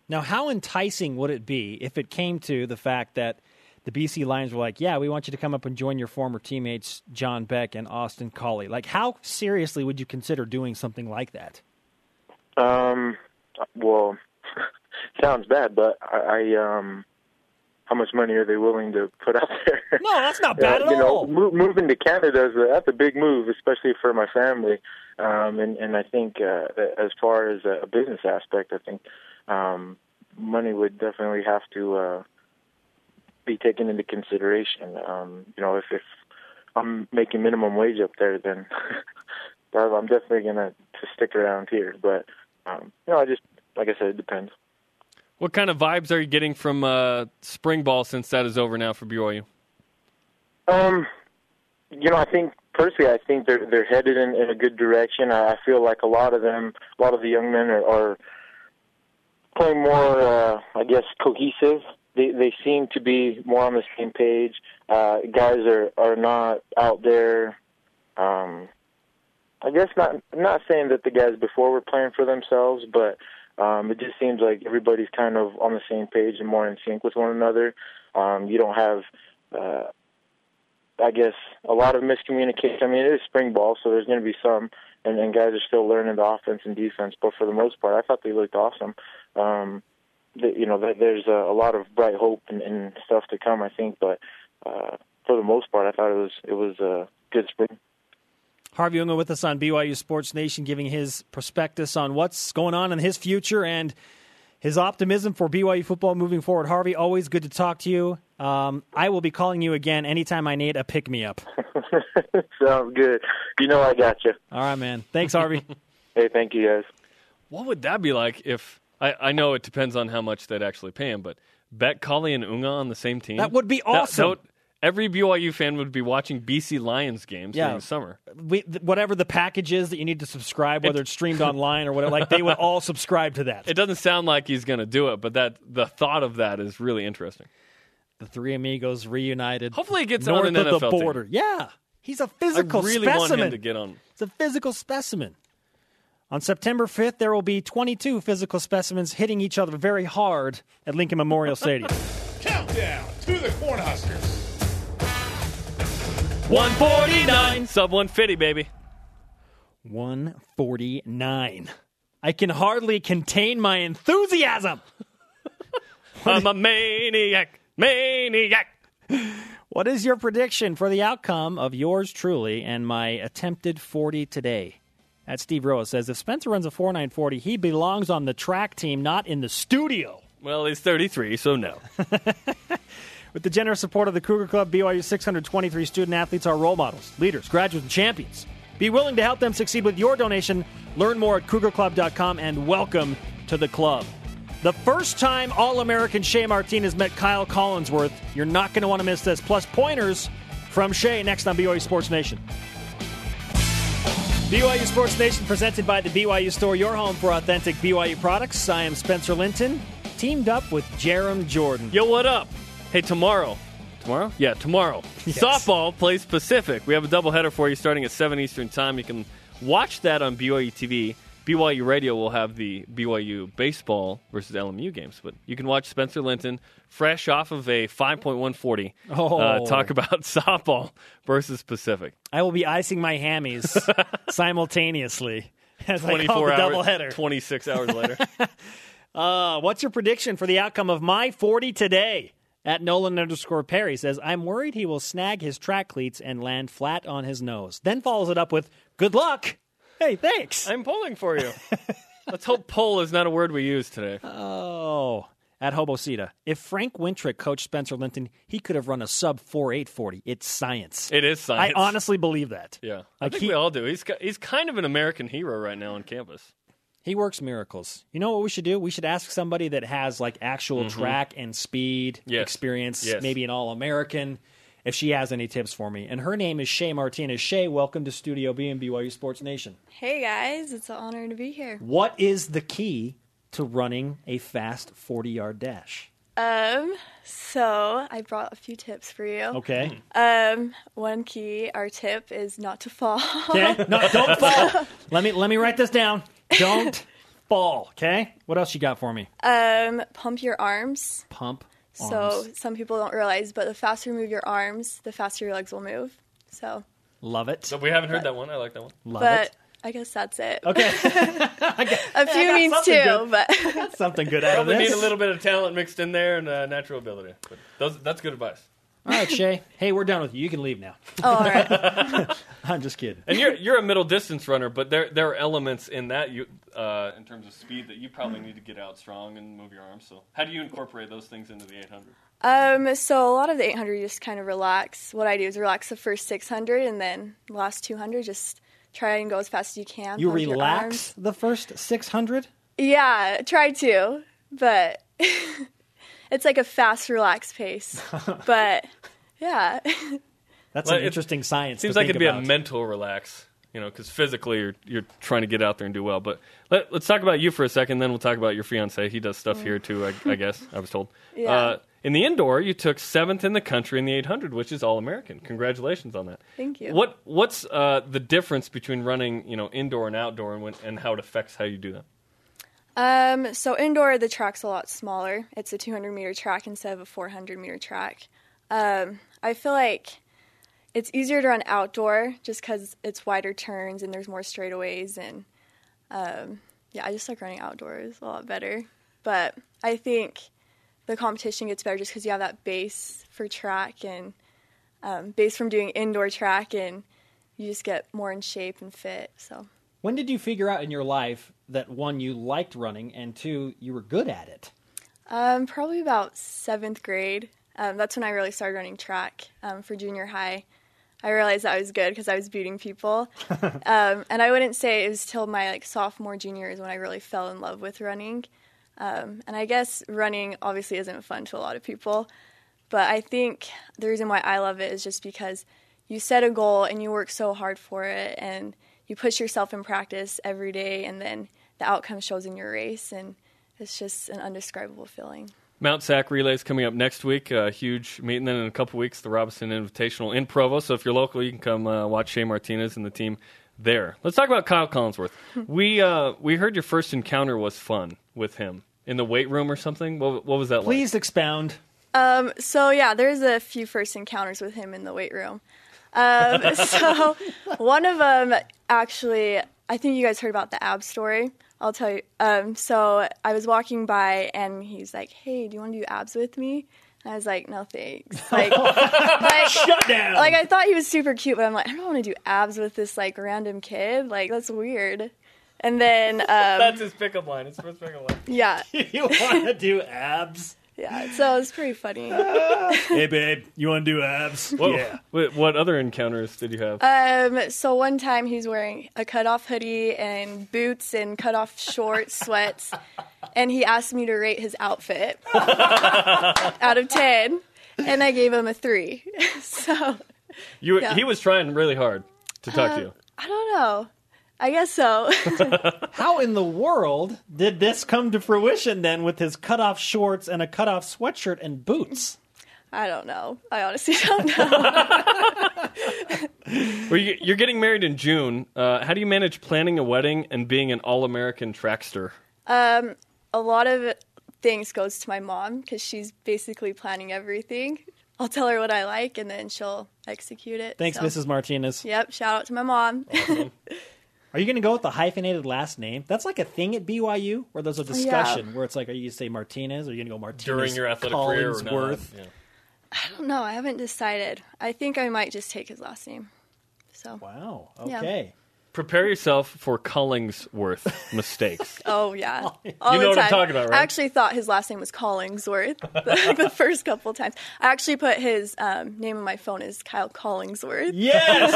[0.08, 3.40] Now, how enticing would it be if it came to the fact that
[3.86, 6.08] the BC Lions were like, "Yeah, we want you to come up and join your
[6.08, 11.10] former teammates John Beck and Austin Collie." Like, how seriously would you consider doing something
[11.10, 11.62] like that?
[12.58, 13.18] Um,
[13.76, 14.18] well,
[15.22, 17.06] sounds bad, but I, I um,
[17.86, 19.82] how much money are they willing to put out there?
[20.02, 21.28] No, that's not bad Uh, at you know, all.
[21.28, 24.80] mo- moving to Canada is a, that's a big move, especially for my family.
[25.20, 26.68] Um, and and I think uh,
[26.98, 29.02] as far as a business aspect, I think
[29.48, 29.98] um,
[30.38, 32.24] money would definitely have to uh,
[33.46, 34.98] be taken into consideration.
[35.08, 36.02] Um, you know, if if
[36.76, 38.66] I'm making minimum wage up there, then
[39.76, 41.96] I'm definitely gonna to stick around here.
[42.02, 42.26] But
[42.66, 43.42] um, you know, I just
[43.76, 44.52] like I said, it depends.
[45.38, 48.78] What kind of vibes are you getting from uh, spring ball since that is over
[48.78, 49.44] now for BYU?
[50.68, 51.06] Um,
[51.92, 55.32] you know, I think personally, I think they're they're headed in, in a good direction.
[55.32, 57.86] I, I feel like a lot of them, a lot of the young men are,
[57.86, 58.18] are
[59.58, 61.82] playing more, uh, I guess, cohesive.
[62.16, 64.54] They they seem to be more on the same page.
[64.88, 67.58] Uh, guys are are not out there.
[68.18, 68.70] Um,
[69.62, 73.18] I guess not not saying that the guys before were playing for themselves, but
[73.62, 76.78] um, it just seems like everybody's kind of on the same page and more in
[76.86, 77.76] sync with one another.
[78.14, 79.04] Um, you don't have
[79.58, 79.84] uh,
[81.04, 81.34] I guess
[81.68, 82.84] a lot of miscommunication.
[82.84, 84.70] I mean, it is spring ball, so there's going to be some,
[85.04, 87.16] and, and guys are still learning the offense and defense.
[87.22, 88.96] But for the most part, I thought they looked awesome.
[89.36, 89.84] Um,
[90.36, 93.38] the, you know, that there's a, a lot of bright hope and, and stuff to
[93.38, 93.62] come.
[93.62, 94.20] I think, but
[94.66, 97.80] uh, for the most part, I thought it was it was a good spring.
[98.74, 102.92] Harvey Unga with us on BYU Sports Nation, giving his prospectus on what's going on
[102.92, 103.94] in his future and
[104.60, 106.68] his optimism for BYU football moving forward.
[106.68, 108.18] Harvey, always good to talk to you.
[108.38, 111.40] Um, I will be calling you again anytime I need a pick me up.
[112.66, 113.22] Sounds good.
[113.60, 114.34] You know, I got you.
[114.52, 115.04] All right, man.
[115.12, 115.64] Thanks, Harvey.
[116.18, 116.86] Hey, thank you guys.
[117.50, 120.64] What would that be like if I, I know it depends on how much they'd
[120.64, 121.38] actually pay him, but
[121.72, 123.38] Beck Collie and Unga on the same team?
[123.38, 124.36] That would be That- awesome.
[124.84, 127.66] Every BYU fan would be watching BC Lions games Yeah.
[127.68, 128.20] during the summer.
[128.36, 131.88] We, th- whatever the package is that you need to subscribe, whether it's streamed online
[131.88, 133.68] or whatever, like they would all subscribe to that.
[133.68, 136.60] It doesn't sound like he's going to do it, but that the thought of that
[136.60, 137.48] is really interesting.
[138.20, 139.74] the three amigos reunited.
[139.74, 141.00] Hopefully, he gets north on an of NFL the team.
[141.00, 141.28] border.
[141.32, 141.70] Yeah,
[142.02, 143.30] he's a I physical really specimen.
[143.30, 143.96] want him to get on.
[144.12, 145.36] It's a physical specimen.
[146.32, 150.96] On September 5th, there will be 22 physical specimens hitting each other very hard at
[150.96, 151.90] Lincoln Memorial Stadium.
[152.42, 154.42] Countdown to the Cornhuskers.
[156.50, 158.68] 149 sub 150, baby.
[159.84, 161.70] 149.
[162.24, 164.82] I can hardly contain my enthusiasm.
[166.26, 168.68] I'm a maniac, maniac.
[169.70, 174.80] What is your prediction for the outcome of yours truly and my attempted 40 today?
[175.28, 179.02] At Steve Roa says if Spencer runs a 4940, he belongs on the track team,
[179.02, 180.22] not in the studio.
[180.44, 181.80] Well, he's 33, so no.
[183.34, 187.12] With the generous support of the Cougar Club, BYU 623 student athletes are role models,
[187.20, 188.46] leaders, graduates, and champions.
[188.78, 190.64] Be willing to help them succeed with your donation.
[190.96, 193.18] Learn more at cougarclub.com and welcome
[193.48, 194.06] to the club.
[194.64, 199.00] The first time All American Shea Martinez met Kyle Collinsworth, you're not going to want
[199.00, 199.42] to miss this.
[199.42, 200.30] Plus, pointers
[200.70, 202.40] from Shea next on BYU Sports Nation.
[204.56, 208.70] BYU Sports Nation presented by the BYU Store, your home for authentic BYU products.
[208.70, 209.82] I am Spencer Linton,
[210.18, 211.92] teamed up with Jarom Jordan.
[211.92, 212.48] Yo, what up?
[212.94, 213.58] Hey, tomorrow.
[214.00, 214.32] Tomorrow?
[214.38, 215.02] Yeah, tomorrow.
[215.26, 216.88] Softball plays Pacific.
[216.88, 218.98] We have a doubleheader for you starting at 7 Eastern Time.
[218.98, 219.26] You can
[219.62, 221.16] watch that on BYU TV.
[221.46, 226.22] BYU Radio will have the BYU baseball versus LMU games, but you can watch Spencer
[226.22, 229.38] Linton fresh off of a 5.140 Oh.
[229.40, 230.92] uh, talk about softball
[231.26, 232.14] versus Pacific.
[232.34, 233.78] I will be icing my hammies
[234.30, 235.52] simultaneously
[235.88, 237.12] as I call the hours, doubleheader.
[237.14, 238.18] 26 hours later.
[239.14, 242.34] Uh, what's your prediction for the outcome of my 40 today?
[242.66, 246.70] At Nolan underscore Perry says, I'm worried he will snag his track cleats and land
[246.70, 247.80] flat on his nose.
[247.82, 249.56] Then follows it up with, Good luck.
[250.00, 250.68] Hey, thanks.
[250.70, 251.52] I'm pulling for you.
[252.28, 254.20] Let's hope pull is not a word we use today.
[254.24, 255.28] Oh,
[255.62, 256.32] at Hobosita.
[256.46, 260.22] If Frank Wintrick coached Spencer Linton, he could have run a sub 4840.
[260.26, 261.12] It's science.
[261.12, 261.74] It is science.
[261.78, 262.80] I honestly believe that.
[262.82, 263.84] Yeah, I Like think he- we all do.
[263.84, 266.54] He's he's kind of an American hero right now on campus.
[267.04, 268.04] He works miracles.
[268.12, 268.80] You know what we should do?
[268.80, 272.32] We should ask somebody that has like actual track and speed Mm-hmm.
[272.34, 272.42] Yes.
[272.42, 273.22] experience, Yes.
[273.22, 274.40] maybe an All American,
[274.86, 276.08] if she has any tips for me.
[276.08, 277.42] And her name is Shea Martinez.
[277.42, 279.76] Shea, welcome to Studio B and BYU Sports Nation.
[279.90, 281.78] Hey guys, it's an honor to be here.
[281.80, 283.16] What is the key
[283.52, 286.12] to running a fast 40 yard dash?
[286.38, 289.42] Um, so I brought a few tips for you.
[289.44, 289.98] Okay.
[290.14, 293.22] Um, one key, our tip is not to fall.
[293.50, 293.86] Okay.
[293.88, 294.86] No, don't fall.
[295.12, 296.24] let me let me write this down.
[296.60, 297.06] Don't
[297.48, 297.88] fall.
[297.92, 298.34] Okay.
[298.48, 299.30] What else you got for me?
[299.44, 301.26] um, pump your arms.
[301.30, 301.64] Pump.
[301.96, 305.54] So some people don't realize, but the faster you move your arms, the faster your
[305.54, 306.18] legs will move.
[306.52, 306.84] So,
[307.22, 307.66] love it.
[307.66, 308.50] So we haven't heard that one.
[308.50, 308.92] I like that one.
[309.06, 309.56] Love but it.
[309.84, 310.60] I guess that's it.
[310.66, 310.88] Okay.
[311.04, 313.32] a few got means something two, good.
[313.32, 314.90] but Something good out of Probably this.
[314.90, 317.34] need a little bit of talent mixed in there and uh, natural ability.
[317.48, 318.62] But those, that's good advice.
[319.06, 319.62] All right, Shea.
[319.78, 320.42] Hey, we're done with you.
[320.42, 320.96] You can leave now.
[321.24, 322.36] oh, all right.
[322.64, 323.22] I'm just kidding.
[323.28, 326.48] And you're you're a middle distance runner, but there there are elements in that you
[326.76, 329.72] uh, in terms of speed that you probably need to get out strong and move
[329.72, 330.08] your arms.
[330.08, 332.06] So how do you incorporate those things into the 800?
[332.42, 335.14] Um, so a lot of the 800 you just kind of relax.
[335.14, 338.60] What I do is relax the first 600 and then last 200 just
[338.94, 340.20] try and go as fast as you can.
[340.20, 342.48] You relax the first 600?
[342.78, 345.04] Yeah, try to, but
[346.32, 348.02] it's like a fast, relaxed pace.
[348.46, 348.86] but
[349.40, 349.80] yeah,
[350.74, 351.82] That's Well, an interesting science.
[351.82, 355.06] Seems to like think it'd be a mental relax, you know, because physically you're you're
[355.22, 356.20] trying to get out there and do well.
[356.20, 359.08] But let, let's talk about you for a second, then we'll talk about your fiance.
[359.10, 360.62] He does stuff here too, I, I guess.
[360.74, 361.08] I was told.
[361.36, 361.52] Yeah.
[361.52, 364.84] Uh, in the indoor, you took seventh in the country in the 800, which is
[364.84, 365.40] all American.
[365.40, 366.40] Congratulations on that.
[366.56, 366.94] Thank you.
[366.94, 371.00] What what's uh, the difference between running, you know, indoor and outdoor, and, when, and
[371.00, 372.06] how it affects how you do that?
[372.96, 375.48] Um, so indoor, the track's a lot smaller.
[375.58, 378.28] It's a 200 meter track instead of a 400 meter track.
[378.72, 380.22] Um, I feel like
[380.94, 385.18] it's easier to run outdoor just because it's wider turns and there's more straightaways.
[385.18, 385.44] And
[386.10, 386.62] um,
[386.94, 388.84] yeah, I just like running outdoors a lot better.
[389.24, 390.40] But I think
[391.06, 394.34] the competition gets better just because you have that base for track and
[395.04, 397.04] um, base from doing indoor track, and
[397.58, 399.32] you just get more in shape and fit.
[399.38, 399.68] So.
[400.02, 403.74] When did you figure out in your life that one, you liked running, and two,
[403.80, 404.72] you were good at it?
[405.30, 407.50] Um, probably about seventh grade.
[407.78, 410.66] Um, that's when I really started running track um, for junior high.
[411.24, 415.06] I realized I was good because I was beating people, um, and I wouldn't say
[415.06, 418.02] it was till my like sophomore junior is when I really fell in love with
[418.02, 418.46] running.
[418.98, 422.30] Um, and I guess running obviously isn't fun to a lot of people,
[422.90, 425.66] but I think the reason why I love it is just because
[426.08, 428.76] you set a goal and you work so hard for it, and
[429.08, 431.48] you push yourself in practice every day, and then
[431.80, 433.36] the outcome shows in your race, and
[433.80, 435.52] it's just an undescribable feeling.
[435.80, 437.52] Mount Sac Relay is coming up next week.
[437.52, 440.80] A huge meet, and then in a couple weeks, the Robison Invitational in Provo.
[440.80, 443.38] So if you're local, you can come uh, watch Shea Martinez and the team
[443.78, 444.16] there.
[444.24, 445.32] Let's talk about Kyle Collinsworth.
[445.68, 449.70] we uh, we heard your first encounter was fun with him in the weight room
[449.72, 450.18] or something.
[450.18, 450.86] What, what was that like?
[450.86, 451.76] Please expound.
[452.14, 455.60] Um, so yeah, there's a few first encounters with him in the weight room.
[456.16, 457.36] Um, so
[457.78, 458.56] one of them
[458.90, 459.60] actually,
[459.90, 461.52] I think you guys heard about the ab story.
[461.82, 462.22] I'll tell you.
[462.40, 466.06] Um, so I was walking by and he's like, "Hey, do you want to do
[466.08, 466.86] abs with me?"
[467.24, 470.36] And I was like, "No, thanks." Like, like, Shut down.
[470.36, 472.36] like I thought he was super cute, but I'm like, I don't want to do
[472.46, 474.30] abs with this like random kid.
[474.30, 475.32] Like that's weird.
[475.82, 477.68] And then, um, That's his pickup line.
[477.68, 478.40] It's his first pickup line.
[478.48, 480.78] yeah, you want to do abs?
[480.98, 481.32] Yeah.
[481.34, 482.30] So it was pretty funny.
[483.08, 484.72] hey, babe, you want to do abs?
[484.72, 485.20] What, Yeah.
[485.32, 487.04] What, what other encounters did you have?
[487.04, 492.92] Um, so one time he's wearing a cutoff hoodie and boots and cutoff shorts, sweats,
[493.56, 497.60] and he asked me to rate his outfit out of ten,
[497.98, 499.24] and I gave him a three.
[499.62, 500.18] so
[500.80, 501.14] you, yeah.
[501.14, 502.24] He was trying really hard
[502.64, 503.14] to talk to you.
[503.38, 504.08] I don't know.
[504.60, 505.32] I guess so.
[506.14, 510.48] How in the world did this come to fruition then with his cut off shorts
[510.48, 512.38] and a cut off sweatshirt and boots?
[512.94, 513.58] I don't know.
[513.72, 515.90] I honestly don't know.
[517.12, 518.66] Well, you, you're getting married in June.
[518.76, 522.32] Uh, how do you manage planning a wedding and being an all-American trackster?
[522.66, 523.16] Um,
[523.54, 524.16] a lot of
[524.64, 528.00] things goes to my mom because she's basically planning everything.
[528.40, 530.98] I'll tell her what I like, and then she'll execute it.
[530.98, 531.24] Thanks, so.
[531.24, 531.46] Mrs.
[531.46, 532.04] Martinez.
[532.04, 532.32] Yep.
[532.34, 533.28] Shout out to my mom.
[534.56, 536.24] Are you going to go with the hyphenated last name?
[536.28, 539.24] That's like a thing at BYU where there's a discussion where it's like, are you
[539.24, 541.78] going to say Martinez or are you going to go Martinez During your athletic career
[541.78, 542.20] or not?
[542.34, 542.46] Yeah.
[543.12, 543.64] I don't know.
[543.64, 544.62] I haven't decided.
[544.80, 546.52] I think I might just take his last name.
[547.12, 547.38] So.
[547.42, 547.90] Wow.
[548.06, 548.22] Yeah.
[548.96, 549.04] Okay.
[549.04, 552.02] Prepare yourself for Collingsworth mistakes.
[552.06, 552.62] Oh yeah.
[553.02, 553.50] All You know the what I'm time.
[553.50, 554.00] talking about, right?
[554.00, 557.56] I actually thought his last name was Collingsworth the, the first couple times.
[557.82, 561.12] I actually put his um, name on my phone as Kyle Collingsworth.
[561.14, 561.72] Yes.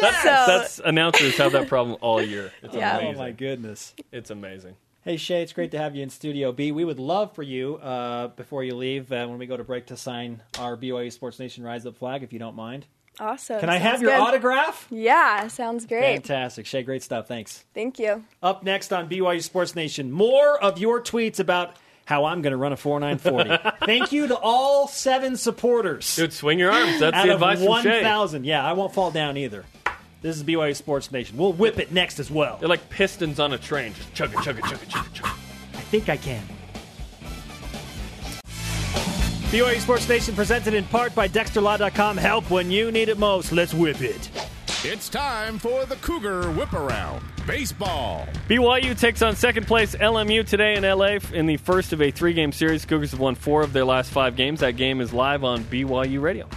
[0.00, 2.52] That's, So- that's announcers have that problem all year.
[2.62, 3.00] It's Yeah.
[3.02, 3.94] oh my goodness.
[4.12, 4.76] It's amazing.
[5.02, 6.72] Hey Shea, it's great to have you in Studio B.
[6.72, 9.86] We would love for you uh, before you leave uh, when we go to break
[9.86, 12.86] to sign our BYU Sports Nation Rise Up flag, if you don't mind.
[13.20, 13.60] Awesome.
[13.60, 14.20] Can I Sounds have your good.
[14.20, 14.86] autograph?
[14.90, 16.14] Yeah, sounds great.
[16.26, 16.82] Fantastic, Shea.
[16.82, 17.28] Great stuff.
[17.28, 17.64] Thanks.
[17.74, 18.24] Thank you.
[18.42, 22.56] Up next on BYU Sports Nation, more of your tweets about how I'm going to
[22.56, 23.76] run a 4940.
[23.86, 26.16] Thank you to all seven supporters.
[26.16, 26.98] Dude, swing your arms.
[26.98, 28.00] That's Out the of advice from Shea.
[28.02, 28.44] 1,000.
[28.46, 29.64] Yeah, I won't fall down either.
[30.22, 31.36] This is BYU Sports Nation.
[31.36, 32.56] We'll whip it next as well.
[32.58, 33.94] They're like pistons on a train.
[33.94, 35.32] Just chug it, chug it, chug it, chug it, chug it.
[35.74, 36.42] I think I can.
[39.50, 42.16] BYU Sports Nation presented in part by DexterLaw.com.
[42.16, 43.50] Help when you need it most.
[43.50, 44.30] Let's whip it.
[44.84, 48.28] It's time for the Cougar Whip Around Baseball.
[48.48, 52.32] BYU takes on second place LMU today in LA in the first of a three
[52.32, 52.84] game series.
[52.84, 54.60] Cougars have won four of their last five games.
[54.60, 56.48] That game is live on BYU Radio.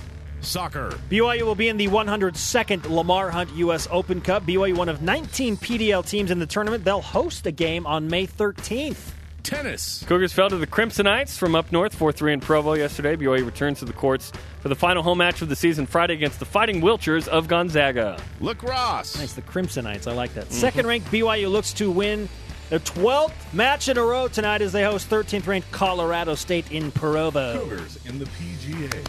[0.42, 0.92] Soccer.
[1.10, 3.88] BYU will be in the 102nd Lamar Hunt U.S.
[3.90, 4.44] Open Cup.
[4.44, 8.28] BYU, one of 19 PDL teams in the tournament, they'll host a game on May
[8.28, 9.14] 13th.
[9.44, 10.04] Tennis.
[10.08, 13.16] Cougars fell to the Crimsonites from up north 4 3 in Provo yesterday.
[13.16, 14.32] BYU returns to the courts
[14.62, 18.18] for the final home match of the season Friday against the Fighting Wilchers of Gonzaga.
[18.40, 19.18] Look Ross.
[19.18, 20.08] Nice, the Crimsonites.
[20.08, 20.46] I like that.
[20.46, 20.54] Mm-hmm.
[20.54, 22.30] Second ranked BYU looks to win
[22.70, 26.92] their 12th match in a row tonight as they host 13th ranked Colorado State in
[26.92, 27.60] Provo.
[27.60, 29.06] Cougars in the PGA.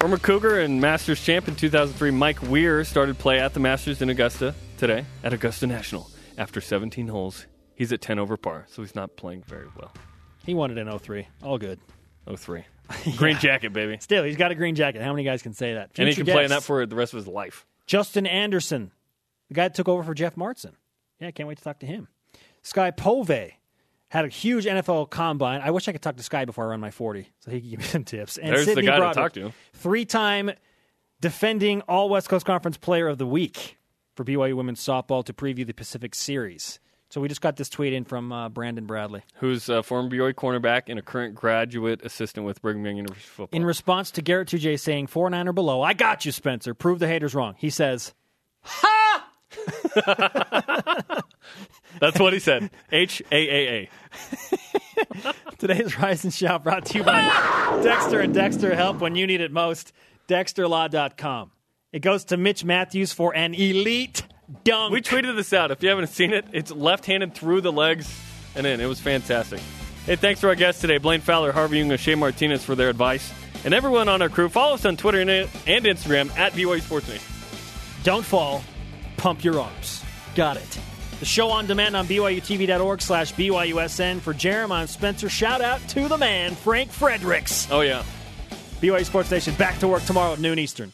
[0.00, 4.08] Former Cougar and Masters champ in 2003, Mike Weir started play at the Masters in
[4.10, 6.08] Augusta today at Augusta National.
[6.36, 7.46] After 17 holes,
[7.78, 9.92] he's at 10 over par, so he's not playing very well.
[10.44, 11.26] He wanted an in 03.
[11.42, 11.80] All good.
[12.34, 12.64] 03.
[13.16, 13.96] Green jacket, baby.
[14.00, 15.02] Still, he's got a green jacket.
[15.02, 15.90] How many guys can say that?
[15.98, 17.66] and he Future can play in that for the rest of his life.
[17.86, 18.90] Justin Anderson,
[19.48, 20.72] the guy that took over for Jeff Martson.
[21.20, 22.08] Yeah, can't wait to talk to him.
[22.62, 23.52] Sky Pove
[24.08, 25.60] had a huge NFL combine.
[25.60, 27.70] I wish I could talk to Sky before I run my 40 so he could
[27.70, 28.38] give me some tips.
[28.38, 29.52] And There's the Sydney guy to talk to.
[29.74, 30.50] Three time
[31.20, 33.76] defending All West Coast Conference Player of the Week
[34.14, 36.80] for BYU women's softball to preview the Pacific Series.
[37.10, 39.22] So we just got this tweet in from uh, Brandon Bradley.
[39.36, 43.56] Who's a former BYU cornerback and a current graduate assistant with Brigham Young University football.
[43.56, 46.74] In response to Garrett Tujague saying 4 9 or below, I got you, Spencer.
[46.74, 47.54] Prove the haters wrong.
[47.56, 48.12] He says,
[48.62, 49.08] "Ha!"
[52.00, 52.70] That's what he said.
[52.92, 55.34] H A A A.
[55.58, 57.20] Today's Rise and Shout brought to you by
[57.82, 59.92] Dexter and Dexter Help when you need it most.
[60.28, 61.52] DexterLaw.com.
[61.90, 64.22] It goes to Mitch Matthews for an elite
[64.64, 64.92] dunk.
[64.92, 65.70] We tweeted this out.
[65.70, 68.12] If you haven't seen it, it's left handed through the legs
[68.54, 68.80] and in.
[68.80, 69.60] It was fantastic.
[70.06, 72.88] Hey, thanks to our guests today, Blaine Fowler, Harvey Unga, and Shea Martinez for their
[72.88, 73.32] advice.
[73.64, 77.08] And everyone on our crew, follow us on Twitter and and Instagram at BYU Sports
[77.08, 77.32] Nation.
[78.04, 78.62] Don't fall.
[79.16, 80.04] Pump your arms.
[80.34, 80.78] Got it.
[81.18, 84.20] The show on demand on BYUTV.org slash BYUSN.
[84.20, 87.66] For Jeremiah and Spencer, shout out to the man, Frank Fredericks.
[87.70, 88.04] Oh, yeah.
[88.80, 90.92] BYU Sports Nation back to work tomorrow at noon Eastern.